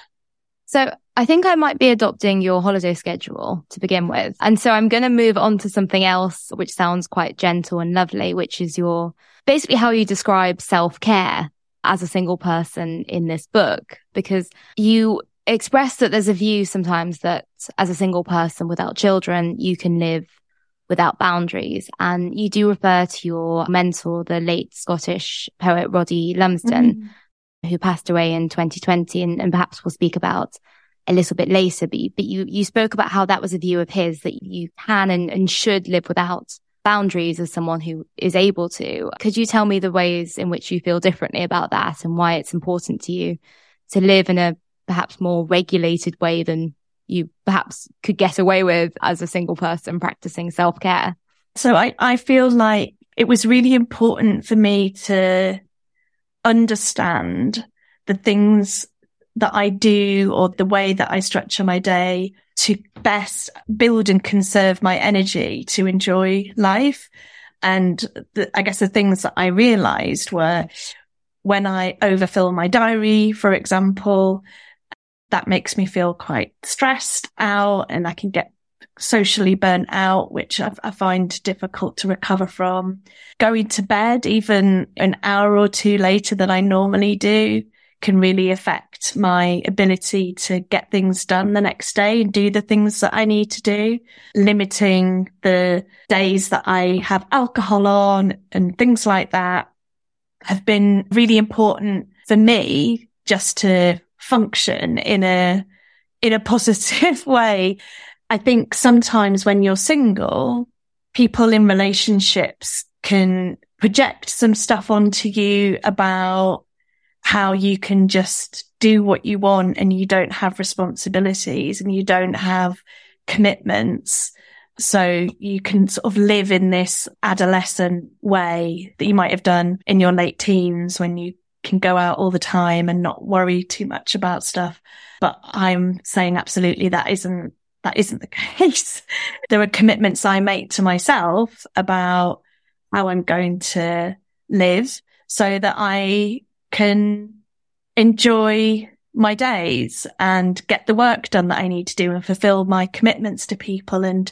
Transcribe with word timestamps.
So 0.66 0.96
I 1.16 1.26
think 1.26 1.46
I 1.46 1.56
might 1.56 1.80
be 1.80 1.90
adopting 1.90 2.42
your 2.42 2.62
holiday 2.62 2.94
schedule 2.94 3.66
to 3.70 3.80
begin 3.80 4.08
with. 4.08 4.36
And 4.40 4.60
so 4.60 4.72
I'm 4.72 4.88
going 4.88 5.04
to 5.04 5.10
move 5.10 5.38
on 5.38 5.60
to 5.60 5.70
something 5.70 6.04
else, 6.04 6.52
which 6.56 6.74
sounds 6.74 7.08
quite 7.08 7.38
gentle 7.38 7.80
and 7.80 7.94
lovely, 7.94 8.34
which 8.34 8.62
is 8.62 8.78
your 8.78 9.14
basically 9.46 9.76
how 9.76 9.92
you 9.92 10.06
describe 10.06 10.62
self 10.62 11.00
care 11.00 11.52
as 11.84 12.02
a 12.02 12.08
single 12.08 12.38
person 12.38 13.04
in 13.08 13.28
this 13.28 13.48
book, 13.48 13.98
because 14.14 14.50
you 14.78 15.22
express 15.46 15.98
that 15.98 16.12
there's 16.12 16.28
a 16.28 16.34
view 16.34 16.66
sometimes 16.66 17.20
that 17.20 17.46
as 17.78 17.90
a 17.90 17.96
single 17.96 18.24
person 18.24 18.68
without 18.68 18.96
children, 18.96 19.60
you 19.60 19.76
can 19.76 20.00
live 20.00 20.26
without 20.90 21.18
boundaries. 21.18 21.90
And 22.00 22.40
you 22.40 22.50
do 22.50 22.70
refer 22.70 23.06
to 23.06 23.28
your 23.28 23.66
mentor, 23.68 24.24
the 24.24 24.40
late 24.40 24.74
Scottish 24.74 25.50
poet 25.60 25.90
Roddy 25.90 26.34
Lumsden, 26.36 26.96
mm-hmm. 26.96 27.70
who 27.70 27.78
passed 27.78 28.10
away 28.10 28.34
in 28.34 28.50
2020 28.50 29.22
and, 29.24 29.42
and, 29.42 29.52
perhaps 29.52 29.84
we'll 29.84 29.92
speak 29.92 30.16
about 30.16 30.56
a 31.08 31.14
little 31.14 31.36
bit 31.36 31.50
later. 31.50 31.88
But, 31.88 32.00
but 32.16 32.26
you, 32.26 32.46
you 32.48 32.64
spoke 32.64 32.94
about 32.94 33.10
how 33.10 33.26
that 33.26 33.42
was 33.42 33.54
a 33.54 33.60
view 33.60 33.80
of 33.80 33.90
his 33.90 34.22
that 34.22 34.42
you 34.44 34.70
can 34.78 35.10
and, 35.10 35.30
and 35.30 35.50
should 35.50 35.88
live 35.88 36.08
without 36.08 36.58
boundaries 36.84 37.40
as 37.40 37.52
someone 37.52 37.82
who 37.82 38.06
is 38.18 38.36
able 38.36 38.70
to. 38.70 39.10
Could 39.20 39.38
you 39.38 39.46
tell 39.46 39.66
me 39.66 39.80
the 39.80 39.92
ways 39.92 40.38
in 40.38 40.50
which 40.50 40.72
you 40.72 40.80
feel 40.80 41.00
differently 41.00 41.44
about 41.44 41.72
that 41.72 42.04
and 42.04 42.18
why 42.18 42.36
it's 42.36 42.54
important 42.54 43.02
to 43.04 43.12
you 43.12 43.38
to 43.92 44.02
live 44.02 44.30
in 44.30 44.38
a 44.38 44.58
perhaps 44.88 45.22
more 45.22 45.46
regulated 45.46 46.20
way 46.20 46.44
than 46.44 46.76
you 47.08 47.30
perhaps 47.46 47.88
could 48.02 48.18
get 48.18 48.40
away 48.40 48.64
with 48.64 48.94
as 49.02 49.22
a 49.22 49.28
single 49.28 49.56
person 49.56 50.00
practicing 50.00 50.52
self 50.52 50.80
care? 50.80 51.16
So 51.56 51.76
I, 51.76 51.94
I 52.00 52.18
feel 52.18 52.50
like 52.50 52.96
it 53.16 53.28
was 53.28 53.46
really 53.46 53.74
important 53.74 54.46
for 54.46 54.56
me 54.56 54.92
to 54.92 55.60
understand 56.44 57.66
the 58.08 58.16
things 58.16 58.86
that 59.36 59.54
I 59.54 59.70
do 59.70 60.34
or 60.34 60.50
the 60.50 60.66
way 60.66 60.94
that 60.94 61.12
I 61.12 61.20
structure 61.20 61.64
my 61.64 61.80
day 61.80 62.34
to 62.56 62.78
best 63.02 63.50
build 63.76 64.10
and 64.10 64.24
conserve 64.24 64.82
my 64.82 64.98
energy 64.98 65.64
to 65.66 65.88
enjoy 65.88 66.52
life. 66.56 67.10
And 67.62 68.00
the, 68.34 68.50
I 68.58 68.62
guess 68.62 68.80
the 68.80 68.88
things 68.88 69.24
that 69.24 69.34
I 69.38 69.48
realized 69.48 70.32
were 70.32 70.68
when 71.42 71.66
I 71.66 71.98
overfill 72.02 72.52
my 72.52 72.68
diary, 72.68 73.32
for 73.32 73.54
example, 73.54 74.44
that 75.32 75.48
makes 75.48 75.78
me 75.78 75.86
feel 75.86 76.14
quite 76.14 76.54
stressed 76.64 77.30
out 77.38 77.88
and 77.90 78.08
I 78.08 78.14
can 78.14 78.30
get 78.30 78.52
socially 79.00 79.56
burnt 79.56 79.88
out, 79.90 80.32
which 80.32 80.60
I, 80.60 80.72
I, 80.84 80.92
find 80.92 81.42
difficult 81.44 81.98
to 81.98 82.08
recover 82.08 82.46
from. 82.46 83.02
Going 83.40 83.68
to 83.70 83.82
bed 83.82 84.26
even 84.26 84.88
an 84.96 85.18
hour 85.24 85.58
or 85.58 85.68
two 85.68 85.98
later 85.98 86.36
than 86.36 86.52
I 86.52 86.62
normally 86.62 87.16
do 87.16 87.64
can 88.04 88.20
really 88.20 88.52
affect 88.52 89.16
my 89.16 89.62
ability 89.66 90.34
to 90.34 90.60
get 90.60 90.92
things 90.92 91.24
done 91.24 91.54
the 91.54 91.62
next 91.62 91.96
day 91.96 92.22
and 92.22 92.34
do 92.34 92.52
the 92.52 92.62
things 92.62 93.00
that 93.00 93.14
I 93.14 93.24
need 93.24 93.50
to 93.52 93.62
do. 93.62 94.00
Limiting 94.36 95.32
the 95.42 95.86
days 96.10 96.50
that 96.50 96.64
I 96.66 96.98
have 96.98 97.26
alcohol 97.32 97.88
on 97.88 98.40
and 98.52 98.78
things 98.78 99.08
like 99.08 99.32
that 99.32 99.72
have 100.44 100.66
been 100.66 101.08
really 101.12 101.38
important 101.38 102.10
for 102.28 102.36
me 102.36 103.10
just 103.26 103.58
to 103.58 104.02
function 104.18 104.98
in 104.98 105.24
a, 105.24 105.66
in 106.22 106.34
a 106.34 106.40
positive 106.52 107.26
way. 107.26 107.78
I 108.30 108.38
think 108.38 108.74
sometimes 108.74 109.46
when 109.46 109.64
you're 109.64 109.78
single, 109.78 110.68
people 111.14 111.54
in 111.54 111.68
relationships 111.68 112.84
can 113.02 113.58
project 113.80 114.30
some 114.30 114.56
stuff 114.56 114.92
onto 114.92 115.30
you 115.30 115.80
about 115.86 116.66
how 117.24 117.54
you 117.54 117.78
can 117.78 118.10
just 118.10 118.66
do 118.80 119.02
what 119.02 119.26
you 119.26 119.40
want 119.40 119.78
and 119.78 119.94
you 119.94 120.06
don't 120.06 120.34
have 120.34 120.60
responsibilities 120.60 121.80
and 121.80 121.94
you 121.94 122.04
don't 122.04 122.36
have 122.36 122.78
commitments. 123.26 124.34
So 124.78 125.28
you 125.40 125.62
can 125.62 125.88
sort 125.88 126.06
of 126.06 126.18
live 126.18 126.52
in 126.52 126.70
this 126.70 127.08
adolescent 127.24 128.12
way 128.22 128.94
that 128.98 129.06
you 129.06 129.16
might 129.16 129.32
have 129.32 129.44
done 129.44 129.80
in 129.88 130.00
your 130.00 130.12
late 130.12 130.38
teens 130.38 131.00
when 131.00 131.18
you 131.18 131.34
can 131.64 131.80
go 131.80 131.96
out 131.96 132.18
all 132.18 132.30
the 132.30 132.40
time 132.40 132.90
and 132.90 133.02
not 133.02 133.26
worry 133.26 133.64
too 133.64 133.86
much 133.86 134.16
about 134.16 134.44
stuff. 134.44 134.82
But 135.22 135.40
I'm 135.44 136.02
saying 136.04 136.36
absolutely 136.36 136.90
that 136.90 137.10
isn't, 137.10 137.54
that 137.84 137.96
isn't 137.96 138.20
the 138.20 138.28
case. 138.58 139.02
there 139.50 139.62
are 139.62 139.68
commitments 139.68 140.26
I 140.26 140.42
make 140.42 140.72
to 140.72 140.82
myself 140.82 141.66
about 141.76 142.42
how 142.92 143.08
I'm 143.08 143.24
going 143.24 143.60
to 143.60 144.18
live 144.50 145.02
so 145.28 145.58
that 145.58 145.76
I 145.78 146.42
can 146.74 147.36
enjoy 147.96 148.90
my 149.14 149.36
days 149.36 150.08
and 150.20 150.66
get 150.68 150.88
the 150.88 150.96
work 150.96 151.30
done 151.30 151.48
that 151.50 151.60
I 151.60 151.68
need 151.68 151.88
to 151.88 151.96
do 151.96 152.12
and 152.12 152.26
fulfill 152.26 152.66
my 152.66 152.88
commitments 152.88 153.48
to 153.48 153.56
people 153.56 154.04
and 154.04 154.30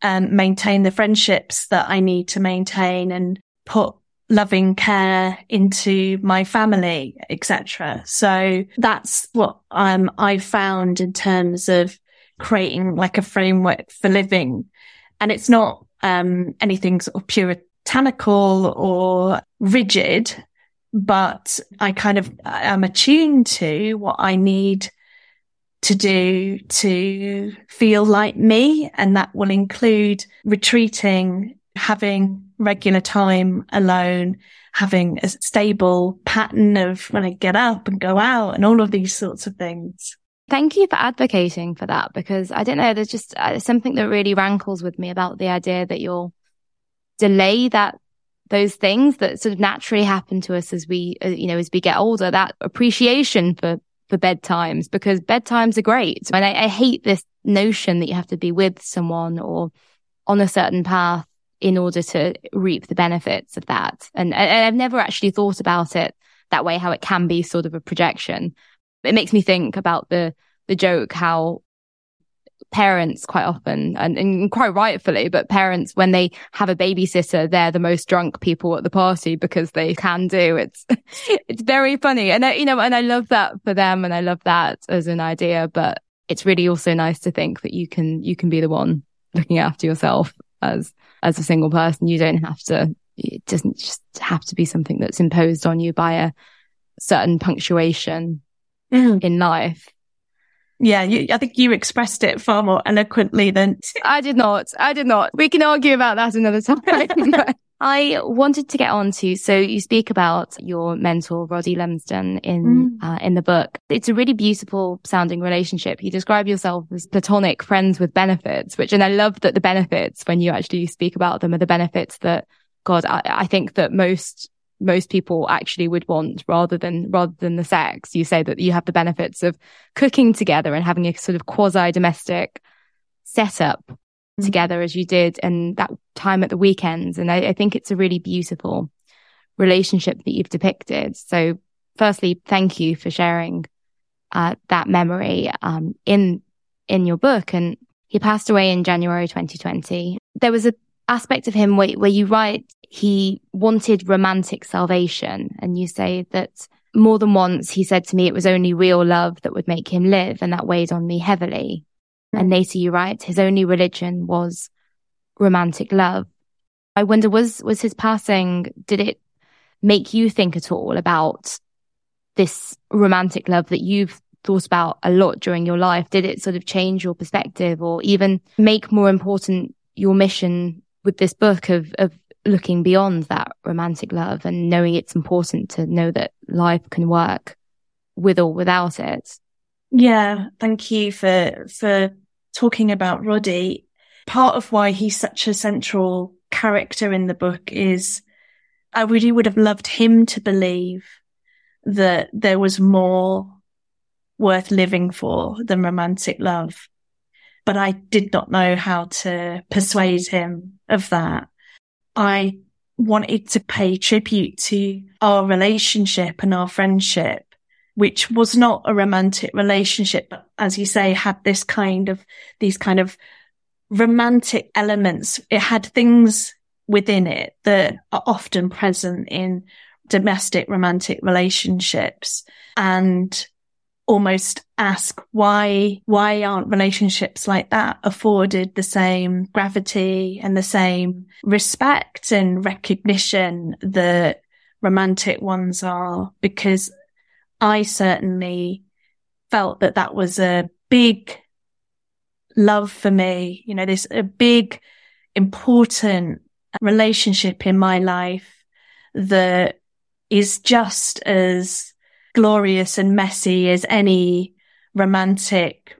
um, 0.00 0.34
maintain 0.34 0.82
the 0.82 0.90
friendships 0.90 1.68
that 1.68 1.88
I 1.88 2.00
need 2.00 2.28
to 2.28 2.40
maintain 2.40 3.12
and 3.12 3.38
put 3.66 3.94
loving 4.28 4.74
care 4.74 5.38
into 5.50 6.18
my 6.22 6.44
family, 6.44 7.16
etc. 7.28 8.02
So 8.06 8.64
that's 8.78 9.28
what 9.34 9.60
um, 9.70 10.10
I 10.16 10.38
found 10.38 11.00
in 11.00 11.12
terms 11.12 11.68
of 11.68 11.98
creating 12.40 12.96
like 12.96 13.18
a 13.18 13.22
framework 13.22 13.90
for 13.90 14.08
living. 14.08 14.64
And 15.20 15.30
it's 15.30 15.50
not 15.50 15.84
um, 16.02 16.54
anything 16.60 17.02
sort 17.02 17.16
of 17.16 17.26
puritanical 17.26 18.72
or 18.74 19.42
rigid, 19.60 20.34
but 20.92 21.58
I 21.80 21.92
kind 21.92 22.18
of 22.18 22.30
am 22.44 22.84
attuned 22.84 23.46
to 23.46 23.94
what 23.94 24.16
I 24.18 24.36
need 24.36 24.90
to 25.82 25.94
do 25.94 26.58
to 26.58 27.52
feel 27.68 28.04
like 28.04 28.36
me. 28.36 28.90
And 28.94 29.16
that 29.16 29.34
will 29.34 29.50
include 29.50 30.24
retreating, 30.44 31.58
having 31.76 32.50
regular 32.58 33.00
time 33.00 33.64
alone, 33.72 34.38
having 34.72 35.18
a 35.22 35.28
stable 35.28 36.18
pattern 36.24 36.76
of 36.76 37.06
when 37.06 37.24
I 37.24 37.30
get 37.30 37.56
up 37.56 37.88
and 37.88 38.00
go 38.00 38.18
out 38.18 38.54
and 38.54 38.64
all 38.64 38.80
of 38.80 38.90
these 38.90 39.14
sorts 39.14 39.46
of 39.46 39.56
things. 39.56 40.16
Thank 40.48 40.76
you 40.76 40.86
for 40.86 40.96
advocating 40.96 41.74
for 41.74 41.86
that 41.86 42.12
because 42.12 42.52
I 42.52 42.64
don't 42.64 42.76
know, 42.76 42.92
there's 42.92 43.08
just 43.08 43.34
uh, 43.36 43.58
something 43.58 43.94
that 43.94 44.08
really 44.08 44.34
rankles 44.34 44.82
with 44.82 44.98
me 44.98 45.10
about 45.10 45.38
the 45.38 45.48
idea 45.48 45.86
that 45.86 46.00
you'll 46.00 46.34
delay 47.18 47.68
that 47.68 47.98
those 48.52 48.74
things 48.74 49.16
that 49.16 49.40
sort 49.40 49.54
of 49.54 49.58
naturally 49.58 50.04
happen 50.04 50.42
to 50.42 50.54
us 50.54 50.74
as 50.74 50.86
we, 50.86 51.16
uh, 51.24 51.28
you 51.28 51.46
know, 51.46 51.56
as 51.56 51.70
we 51.72 51.80
get 51.80 51.96
older, 51.96 52.30
that 52.30 52.54
appreciation 52.60 53.54
for, 53.54 53.78
for 54.10 54.18
bedtimes 54.18 54.90
because 54.90 55.20
bedtimes 55.20 55.78
are 55.78 55.82
great. 55.82 56.30
And 56.34 56.44
I, 56.44 56.64
I 56.64 56.68
hate 56.68 57.02
this 57.02 57.24
notion 57.44 58.00
that 58.00 58.08
you 58.08 58.14
have 58.14 58.26
to 58.26 58.36
be 58.36 58.52
with 58.52 58.80
someone 58.82 59.38
or 59.38 59.72
on 60.26 60.38
a 60.38 60.46
certain 60.46 60.84
path 60.84 61.26
in 61.62 61.78
order 61.78 62.02
to 62.02 62.34
reap 62.52 62.88
the 62.88 62.94
benefits 62.94 63.56
of 63.56 63.64
that. 63.66 64.10
And, 64.14 64.34
and 64.34 64.66
I've 64.66 64.74
never 64.74 64.98
actually 64.98 65.30
thought 65.30 65.58
about 65.58 65.96
it 65.96 66.14
that 66.50 66.62
way, 66.62 66.76
how 66.76 66.90
it 66.90 67.00
can 67.00 67.28
be 67.28 67.42
sort 67.42 67.64
of 67.64 67.72
a 67.72 67.80
projection. 67.80 68.54
It 69.02 69.14
makes 69.14 69.32
me 69.32 69.40
think 69.40 69.78
about 69.78 70.10
the, 70.10 70.34
the 70.68 70.76
joke, 70.76 71.14
how 71.14 71.62
parents 72.72 73.26
quite 73.26 73.44
often 73.44 73.96
and, 73.98 74.18
and 74.18 74.50
quite 74.50 74.70
rightfully, 74.74 75.28
but 75.28 75.48
parents, 75.48 75.94
when 75.94 76.10
they 76.10 76.30
have 76.52 76.68
a 76.68 76.74
babysitter, 76.74 77.48
they're 77.48 77.70
the 77.70 77.78
most 77.78 78.08
drunk 78.08 78.40
people 78.40 78.76
at 78.76 78.82
the 78.82 78.90
party 78.90 79.36
because 79.36 79.70
they 79.70 79.94
can 79.94 80.26
do. 80.26 80.56
It's, 80.56 80.84
it's 81.48 81.62
very 81.62 81.98
funny. 81.98 82.30
And 82.30 82.44
I, 82.44 82.54
you 82.54 82.64
know, 82.64 82.80
and 82.80 82.94
I 82.94 83.02
love 83.02 83.28
that 83.28 83.52
for 83.64 83.74
them 83.74 84.04
and 84.04 84.12
I 84.12 84.22
love 84.22 84.40
that 84.44 84.80
as 84.88 85.06
an 85.06 85.20
idea, 85.20 85.68
but 85.72 85.98
it's 86.28 86.46
really 86.46 86.66
also 86.66 86.94
nice 86.94 87.20
to 87.20 87.30
think 87.30 87.60
that 87.60 87.74
you 87.74 87.86
can, 87.86 88.24
you 88.24 88.34
can 88.34 88.48
be 88.48 88.60
the 88.60 88.70
one 88.70 89.02
looking 89.34 89.58
after 89.58 89.86
yourself 89.86 90.32
as, 90.62 90.92
as 91.22 91.38
a 91.38 91.42
single 91.42 91.70
person. 91.70 92.08
You 92.08 92.18
don't 92.18 92.42
have 92.42 92.58
to, 92.64 92.94
it 93.18 93.44
doesn't 93.44 93.76
just 93.76 94.02
have 94.18 94.44
to 94.46 94.54
be 94.54 94.64
something 94.64 94.98
that's 94.98 95.20
imposed 95.20 95.66
on 95.66 95.78
you 95.78 95.92
by 95.92 96.14
a 96.14 96.32
certain 96.98 97.38
punctuation 97.38 98.40
mm. 98.90 99.22
in 99.22 99.38
life. 99.38 99.88
Yeah, 100.82 101.04
you, 101.04 101.28
I 101.30 101.38
think 101.38 101.56
you 101.56 101.70
expressed 101.70 102.24
it 102.24 102.40
far 102.40 102.60
more 102.64 102.82
eloquently 102.84 103.52
than 103.52 103.78
I 104.04 104.20
did 104.20 104.36
not. 104.36 104.66
I 104.78 104.92
did 104.92 105.06
not. 105.06 105.30
We 105.32 105.48
can 105.48 105.62
argue 105.62 105.94
about 105.94 106.16
that 106.16 106.34
another 106.34 106.60
time. 106.60 106.82
I 107.80 108.20
wanted 108.22 108.68
to 108.68 108.78
get 108.78 108.90
on 108.90 109.10
to, 109.12 109.34
so 109.34 109.58
you 109.58 109.80
speak 109.80 110.10
about 110.10 110.56
your 110.60 110.94
mentor, 110.94 111.46
Roddy 111.46 111.74
Lumsden 111.74 112.38
in, 112.38 112.64
mm. 113.00 113.04
uh, 113.04 113.18
in 113.20 113.34
the 113.34 113.42
book. 113.42 113.78
It's 113.88 114.08
a 114.08 114.14
really 114.14 114.34
beautiful 114.34 115.00
sounding 115.04 115.40
relationship. 115.40 116.02
You 116.02 116.10
describe 116.10 116.46
yourself 116.46 116.86
as 116.92 117.08
platonic 117.08 117.60
friends 117.60 117.98
with 117.98 118.14
benefits, 118.14 118.78
which, 118.78 118.92
and 118.92 119.02
I 119.02 119.08
love 119.08 119.40
that 119.40 119.54
the 119.54 119.60
benefits, 119.60 120.22
when 120.26 120.40
you 120.40 120.52
actually 120.52 120.86
speak 120.86 121.16
about 121.16 121.40
them, 121.40 121.54
are 121.54 121.58
the 121.58 121.66
benefits 121.66 122.18
that, 122.18 122.46
God, 122.84 123.04
I, 123.04 123.22
I 123.24 123.46
think 123.46 123.74
that 123.74 123.92
most 123.92 124.48
most 124.82 125.10
people 125.10 125.46
actually 125.48 125.88
would 125.88 126.06
want 126.08 126.44
rather 126.46 126.76
than 126.76 127.10
rather 127.10 127.34
than 127.38 127.56
the 127.56 127.64
sex. 127.64 128.14
You 128.14 128.24
say 128.24 128.42
that 128.42 128.58
you 128.58 128.72
have 128.72 128.84
the 128.84 128.92
benefits 128.92 129.42
of 129.42 129.56
cooking 129.94 130.32
together 130.32 130.74
and 130.74 130.84
having 130.84 131.06
a 131.06 131.14
sort 131.14 131.36
of 131.36 131.46
quasi 131.46 131.92
domestic 131.92 132.60
setup 133.24 133.84
mm-hmm. 133.86 134.44
together 134.44 134.82
as 134.82 134.94
you 134.94 135.04
did 135.04 135.38
and 135.42 135.76
that 135.76 135.90
time 136.14 136.42
at 136.42 136.50
the 136.50 136.56
weekends. 136.56 137.18
And 137.18 137.30
I, 137.30 137.36
I 137.48 137.52
think 137.52 137.74
it's 137.74 137.90
a 137.90 137.96
really 137.96 138.18
beautiful 138.18 138.90
relationship 139.58 140.18
that 140.24 140.32
you've 140.32 140.48
depicted. 140.48 141.16
So 141.16 141.58
firstly, 141.96 142.40
thank 142.44 142.80
you 142.80 142.96
for 142.96 143.10
sharing 143.10 143.64
uh, 144.32 144.56
that 144.68 144.88
memory 144.88 145.50
um, 145.62 145.94
in 146.06 146.42
in 146.88 147.06
your 147.06 147.16
book. 147.16 147.54
And 147.54 147.76
he 148.08 148.18
passed 148.18 148.50
away 148.50 148.70
in 148.70 148.84
January 148.84 149.28
2020. 149.28 150.18
There 150.40 150.52
was 150.52 150.66
a 150.66 150.74
aspect 151.08 151.48
of 151.48 151.54
him 151.54 151.76
where, 151.76 151.92
where 151.92 152.10
you 152.10 152.26
write 152.26 152.64
he 152.92 153.40
wanted 153.54 154.06
romantic 154.06 154.66
salvation. 154.66 155.56
And 155.60 155.78
you 155.78 155.88
say 155.88 156.26
that 156.32 156.68
more 156.94 157.18
than 157.18 157.32
once 157.32 157.70
he 157.70 157.84
said 157.84 158.06
to 158.08 158.16
me 158.16 158.26
it 158.26 158.34
was 158.34 158.46
only 158.46 158.74
real 158.74 159.02
love 159.02 159.40
that 159.42 159.54
would 159.54 159.66
make 159.66 159.88
him 159.88 160.04
live. 160.04 160.42
And 160.42 160.52
that 160.52 160.66
weighed 160.66 160.92
on 160.92 161.06
me 161.06 161.18
heavily. 161.18 161.86
And 162.34 162.50
later 162.50 162.76
you 162.76 162.90
write 162.90 163.22
his 163.22 163.38
only 163.38 163.64
religion 163.64 164.26
was 164.26 164.68
romantic 165.38 165.90
love. 165.90 166.26
I 166.94 167.04
wonder, 167.04 167.30
was, 167.30 167.62
was 167.62 167.80
his 167.80 167.94
passing, 167.94 168.66
did 168.86 169.00
it 169.00 169.18
make 169.80 170.12
you 170.12 170.28
think 170.28 170.54
at 170.54 170.70
all 170.70 170.98
about 170.98 171.58
this 172.36 172.76
romantic 172.90 173.48
love 173.48 173.70
that 173.70 173.80
you've 173.80 174.20
thought 174.44 174.66
about 174.66 174.98
a 175.02 175.10
lot 175.10 175.40
during 175.40 175.64
your 175.64 175.78
life? 175.78 176.10
Did 176.10 176.26
it 176.26 176.42
sort 176.42 176.56
of 176.56 176.66
change 176.66 177.04
your 177.04 177.14
perspective 177.14 177.80
or 177.80 178.02
even 178.02 178.42
make 178.58 178.92
more 178.92 179.08
important 179.08 179.74
your 179.96 180.14
mission 180.14 180.82
with 181.04 181.18
this 181.18 181.32
book 181.32 181.68
of, 181.68 181.94
of 181.98 182.16
looking 182.44 182.82
beyond 182.82 183.24
that 183.24 183.52
romantic 183.64 184.12
love 184.12 184.44
and 184.44 184.68
knowing 184.68 184.94
it's 184.94 185.14
important 185.14 185.70
to 185.70 185.86
know 185.86 186.10
that 186.10 186.32
life 186.48 186.88
can 186.90 187.08
work 187.08 187.56
with 188.16 188.38
or 188.38 188.52
without 188.52 188.98
it. 189.00 189.38
Yeah. 189.90 190.46
Thank 190.58 190.90
you 190.90 191.12
for, 191.12 191.66
for 191.68 192.10
talking 192.54 192.90
about 192.90 193.24
Roddy. 193.24 193.86
Part 194.26 194.54
of 194.54 194.72
why 194.72 194.92
he's 194.92 195.16
such 195.16 195.48
a 195.48 195.54
central 195.54 196.34
character 196.50 197.12
in 197.12 197.26
the 197.26 197.34
book 197.34 197.72
is 197.72 198.22
I 198.92 199.02
really 199.02 199.32
would 199.32 199.46
have 199.46 199.56
loved 199.56 199.86
him 199.86 200.26
to 200.26 200.40
believe 200.40 201.04
that 201.84 202.30
there 202.32 202.58
was 202.58 202.78
more 202.78 203.50
worth 204.38 204.70
living 204.70 205.10
for 205.10 205.56
than 205.64 205.82
romantic 205.82 206.36
love. 206.38 206.88
But 207.64 207.76
I 207.76 207.92
did 207.92 208.32
not 208.32 208.50
know 208.50 208.74
how 208.76 209.04
to 209.04 209.62
persuade 209.70 210.26
him 210.26 210.80
of 210.88 211.08
that. 211.10 211.48
I 212.16 212.58
wanted 212.98 213.48
to 213.50 213.60
pay 213.60 213.96
tribute 213.96 214.56
to 214.58 215.02
our 215.20 215.46
relationship 215.46 216.42
and 216.42 216.52
our 216.52 216.68
friendship, 216.68 217.44
which 217.94 218.30
was 218.30 218.56
not 218.56 218.82
a 218.84 218.94
romantic 218.94 219.50
relationship, 219.54 220.28
but 220.28 220.46
as 220.58 220.76
you 220.76 220.86
say, 220.86 221.12
had 221.12 221.42
this 221.44 221.64
kind 221.64 222.08
of, 222.08 222.24
these 222.58 222.76
kind 222.76 223.00
of 223.00 223.16
romantic 223.90 224.70
elements. 224.74 225.40
It 225.50 225.60
had 225.60 225.86
things 225.86 226.54
within 226.88 227.26
it 227.26 227.54
that 227.64 227.96
are 228.10 228.22
often 228.26 228.70
present 228.70 229.28
in 229.30 229.64
domestic 230.06 230.68
romantic 230.68 231.20
relationships. 231.22 232.44
And 232.76 233.46
almost 234.06 234.64
ask 234.78 235.22
why, 235.30 236.00
why 236.06 236.42
aren't 236.42 236.68
relationships 236.68 237.46
like 237.46 237.70
that 237.70 237.98
afforded 238.02 238.74
the 238.74 238.82
same 238.82 239.44
gravity 239.52 240.40
and 240.42 240.56
the 240.56 240.62
same 240.62 241.26
respect 241.44 242.32
and 242.32 242.64
recognition 242.64 243.76
that 243.80 244.42
romantic 244.80 245.40
ones 245.40 245.82
are? 245.82 246.32
Because 246.40 246.92
I 247.60 247.82
certainly 247.82 248.84
felt 249.50 249.80
that 249.80 249.94
that 249.94 250.14
was 250.14 250.38
a 250.38 250.68
big 250.88 251.38
love 252.56 252.90
for 252.90 253.10
me. 253.10 253.62
You 253.66 253.74
know, 253.74 253.86
this 253.86 254.06
a 254.10 254.22
big, 254.22 254.80
important 255.34 256.42
relationship 256.80 257.66
in 257.66 257.78
my 257.78 257.98
life 257.98 258.64
that 259.14 259.80
is 260.30 260.58
just 260.58 261.20
as 261.22 261.91
glorious 262.34 262.98
and 262.98 263.16
messy 263.16 263.70
as 263.70 263.86
any 263.88 264.54
romantic 264.94 265.96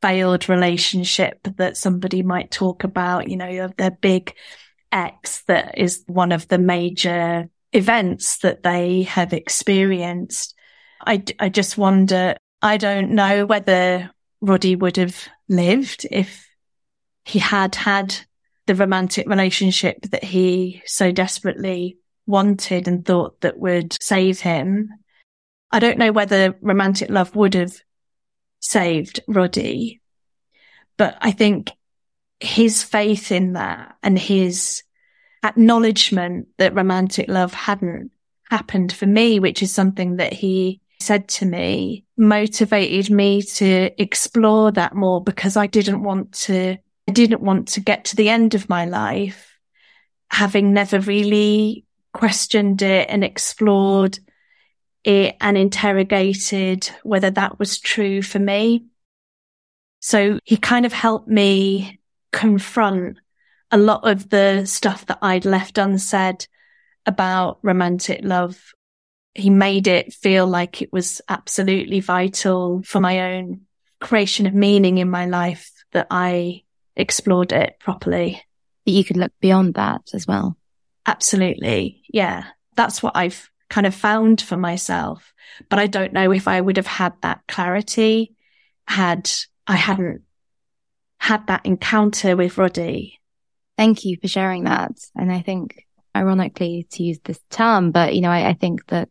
failed 0.00 0.48
relationship 0.48 1.40
that 1.56 1.76
somebody 1.76 2.22
might 2.22 2.50
talk 2.50 2.84
about, 2.84 3.28
you 3.28 3.36
know, 3.36 3.68
their 3.76 3.90
big 3.90 4.34
ex 4.92 5.42
that 5.42 5.76
is 5.76 6.04
one 6.06 6.32
of 6.32 6.48
the 6.48 6.58
major 6.58 7.48
events 7.72 8.38
that 8.38 8.62
they 8.62 9.02
have 9.02 9.32
experienced. 9.32 10.54
I, 11.04 11.22
I 11.38 11.48
just 11.48 11.76
wonder, 11.76 12.36
I 12.62 12.76
don't 12.76 13.10
know 13.10 13.46
whether 13.46 14.10
Roddy 14.40 14.76
would 14.76 14.96
have 14.96 15.28
lived 15.48 16.06
if 16.10 16.48
he 17.24 17.38
had 17.38 17.74
had 17.74 18.16
the 18.66 18.74
romantic 18.74 19.28
relationship 19.28 20.00
that 20.10 20.24
he 20.24 20.82
so 20.86 21.10
desperately 21.10 21.98
wanted 22.26 22.86
and 22.86 23.04
thought 23.04 23.40
that 23.40 23.58
would 23.58 23.96
save 24.02 24.40
him. 24.40 24.90
I 25.70 25.78
don't 25.78 25.98
know 25.98 26.12
whether 26.12 26.56
romantic 26.60 27.10
love 27.10 27.34
would 27.36 27.54
have 27.54 27.74
saved 28.60 29.20
Roddy, 29.28 30.00
but 30.96 31.16
I 31.20 31.32
think 31.32 31.70
his 32.40 32.82
faith 32.82 33.32
in 33.32 33.54
that 33.54 33.96
and 34.02 34.18
his 34.18 34.82
acknowledgement 35.44 36.48
that 36.58 36.74
romantic 36.74 37.28
love 37.28 37.52
hadn't 37.52 38.10
happened 38.50 38.92
for 38.92 39.06
me, 39.06 39.38
which 39.40 39.62
is 39.62 39.72
something 39.72 40.16
that 40.16 40.32
he 40.32 40.80
said 41.00 41.28
to 41.28 41.46
me, 41.46 42.04
motivated 42.16 43.10
me 43.10 43.42
to 43.42 43.90
explore 44.02 44.72
that 44.72 44.94
more 44.94 45.22
because 45.22 45.56
I 45.56 45.66
didn't 45.66 46.02
want 46.02 46.32
to, 46.32 46.76
I 47.08 47.12
didn't 47.12 47.42
want 47.42 47.68
to 47.68 47.80
get 47.80 48.06
to 48.06 48.16
the 48.16 48.28
end 48.28 48.54
of 48.54 48.68
my 48.68 48.84
life 48.84 49.58
having 50.30 50.72
never 50.72 51.00
really 51.00 51.84
questioned 52.12 52.82
it 52.82 53.08
and 53.08 53.24
explored 53.24 54.18
it 55.08 55.36
and 55.40 55.56
interrogated 55.56 56.90
whether 57.02 57.30
that 57.30 57.58
was 57.58 57.80
true 57.80 58.20
for 58.20 58.38
me. 58.38 58.84
So 60.00 60.38
he 60.44 60.58
kind 60.58 60.84
of 60.84 60.92
helped 60.92 61.28
me 61.28 61.98
confront 62.30 63.16
a 63.70 63.78
lot 63.78 64.06
of 64.06 64.28
the 64.28 64.66
stuff 64.66 65.06
that 65.06 65.18
I'd 65.22 65.46
left 65.46 65.78
unsaid 65.78 66.46
about 67.06 67.58
romantic 67.62 68.20
love. 68.22 68.74
He 69.34 69.48
made 69.48 69.86
it 69.86 70.12
feel 70.12 70.46
like 70.46 70.82
it 70.82 70.92
was 70.92 71.22
absolutely 71.26 72.00
vital 72.00 72.82
for 72.82 73.00
my 73.00 73.34
own 73.34 73.62
creation 74.00 74.46
of 74.46 74.54
meaning 74.54 74.98
in 74.98 75.08
my 75.08 75.24
life 75.24 75.72
that 75.92 76.08
I 76.10 76.64
explored 76.96 77.52
it 77.52 77.76
properly. 77.80 78.42
That 78.84 78.92
you 78.92 79.04
could 79.04 79.16
look 79.16 79.32
beyond 79.40 79.74
that 79.74 80.02
as 80.12 80.26
well. 80.26 80.58
Absolutely. 81.06 82.02
Yeah. 82.12 82.44
That's 82.76 83.02
what 83.02 83.16
I've 83.16 83.48
kind 83.68 83.86
of 83.86 83.94
found 83.94 84.40
for 84.40 84.56
myself. 84.56 85.32
But 85.68 85.78
I 85.78 85.86
don't 85.86 86.12
know 86.12 86.30
if 86.32 86.48
I 86.48 86.60
would 86.60 86.76
have 86.76 86.86
had 86.86 87.14
that 87.22 87.42
clarity 87.48 88.34
had 88.86 89.30
I 89.66 89.76
hadn't 89.76 90.22
had 91.18 91.46
that 91.48 91.66
encounter 91.66 92.36
with 92.36 92.56
Roddy. 92.56 93.20
Thank 93.76 94.04
you 94.04 94.16
for 94.20 94.28
sharing 94.28 94.64
that. 94.64 94.92
And 95.14 95.30
I 95.30 95.40
think, 95.40 95.86
ironically, 96.16 96.86
to 96.92 97.02
use 97.02 97.18
this 97.24 97.40
term, 97.50 97.90
but 97.90 98.14
you 98.14 98.20
know, 98.20 98.30
I, 98.30 98.50
I 98.50 98.54
think 98.54 98.86
that 98.86 99.08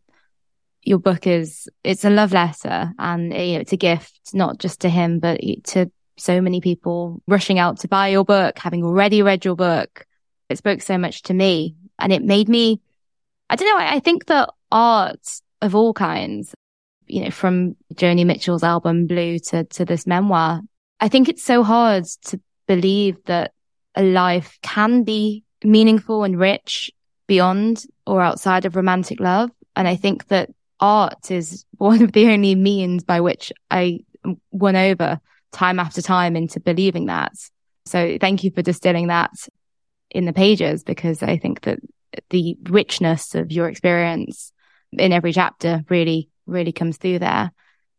your 0.82 0.98
book 0.98 1.26
is 1.26 1.68
it's 1.84 2.04
a 2.04 2.10
love 2.10 2.32
letter 2.32 2.92
and 2.98 3.32
you 3.32 3.54
know, 3.54 3.60
it's 3.60 3.72
a 3.72 3.76
gift 3.76 4.20
not 4.32 4.58
just 4.58 4.80
to 4.80 4.88
him 4.88 5.18
but 5.18 5.40
to 5.64 5.90
so 6.16 6.40
many 6.40 6.60
people 6.60 7.20
rushing 7.26 7.58
out 7.58 7.80
to 7.80 7.88
buy 7.88 8.08
your 8.08 8.24
book 8.24 8.58
having 8.58 8.82
already 8.82 9.22
read 9.22 9.44
your 9.44 9.54
book 9.54 10.06
it 10.48 10.56
spoke 10.56 10.80
so 10.80 10.96
much 10.96 11.22
to 11.22 11.34
me 11.34 11.76
and 11.98 12.12
it 12.12 12.22
made 12.22 12.48
me 12.48 12.80
I 13.50 13.56
don't 13.56 13.68
know. 13.68 13.84
I, 13.84 13.94
I 13.94 14.00
think 14.00 14.26
that 14.26 14.50
art 14.70 15.26
of 15.60 15.74
all 15.74 15.94
kinds, 15.94 16.54
you 17.06 17.24
know, 17.24 17.30
from 17.30 17.76
Joni 17.94 18.24
Mitchell's 18.26 18.62
album 18.62 19.06
Blue 19.06 19.38
to, 19.38 19.64
to 19.64 19.84
this 19.84 20.06
memoir, 20.06 20.60
I 21.00 21.08
think 21.08 21.28
it's 21.28 21.44
so 21.44 21.62
hard 21.62 22.04
to 22.26 22.40
believe 22.66 23.16
that 23.26 23.52
a 23.94 24.02
life 24.02 24.58
can 24.62 25.04
be 25.04 25.44
meaningful 25.64 26.24
and 26.24 26.38
rich 26.38 26.90
beyond 27.26 27.84
or 28.06 28.20
outside 28.20 28.64
of 28.64 28.76
romantic 28.76 29.20
love. 29.20 29.50
And 29.74 29.88
I 29.88 29.96
think 29.96 30.28
that 30.28 30.50
art 30.80 31.30
is 31.30 31.64
one 31.78 32.02
of 32.02 32.12
the 32.12 32.26
only 32.28 32.54
means 32.54 33.04
by 33.04 33.20
which 33.20 33.52
I 33.70 34.00
won 34.50 34.76
over 34.76 35.20
time 35.52 35.78
after 35.78 36.02
time 36.02 36.36
into 36.36 36.60
believing 36.60 37.06
that. 37.06 37.32
So 37.86 38.18
thank 38.20 38.44
you 38.44 38.50
for 38.50 38.62
distilling 38.62 39.06
that 39.06 39.30
in 40.10 40.26
the 40.26 40.32
pages 40.32 40.84
because 40.84 41.22
I 41.22 41.38
think 41.38 41.62
that 41.62 41.78
the 42.30 42.56
richness 42.64 43.34
of 43.34 43.52
your 43.52 43.68
experience 43.68 44.52
in 44.92 45.12
every 45.12 45.32
chapter 45.32 45.84
really, 45.88 46.30
really 46.46 46.72
comes 46.72 46.96
through 46.96 47.18
there. 47.20 47.52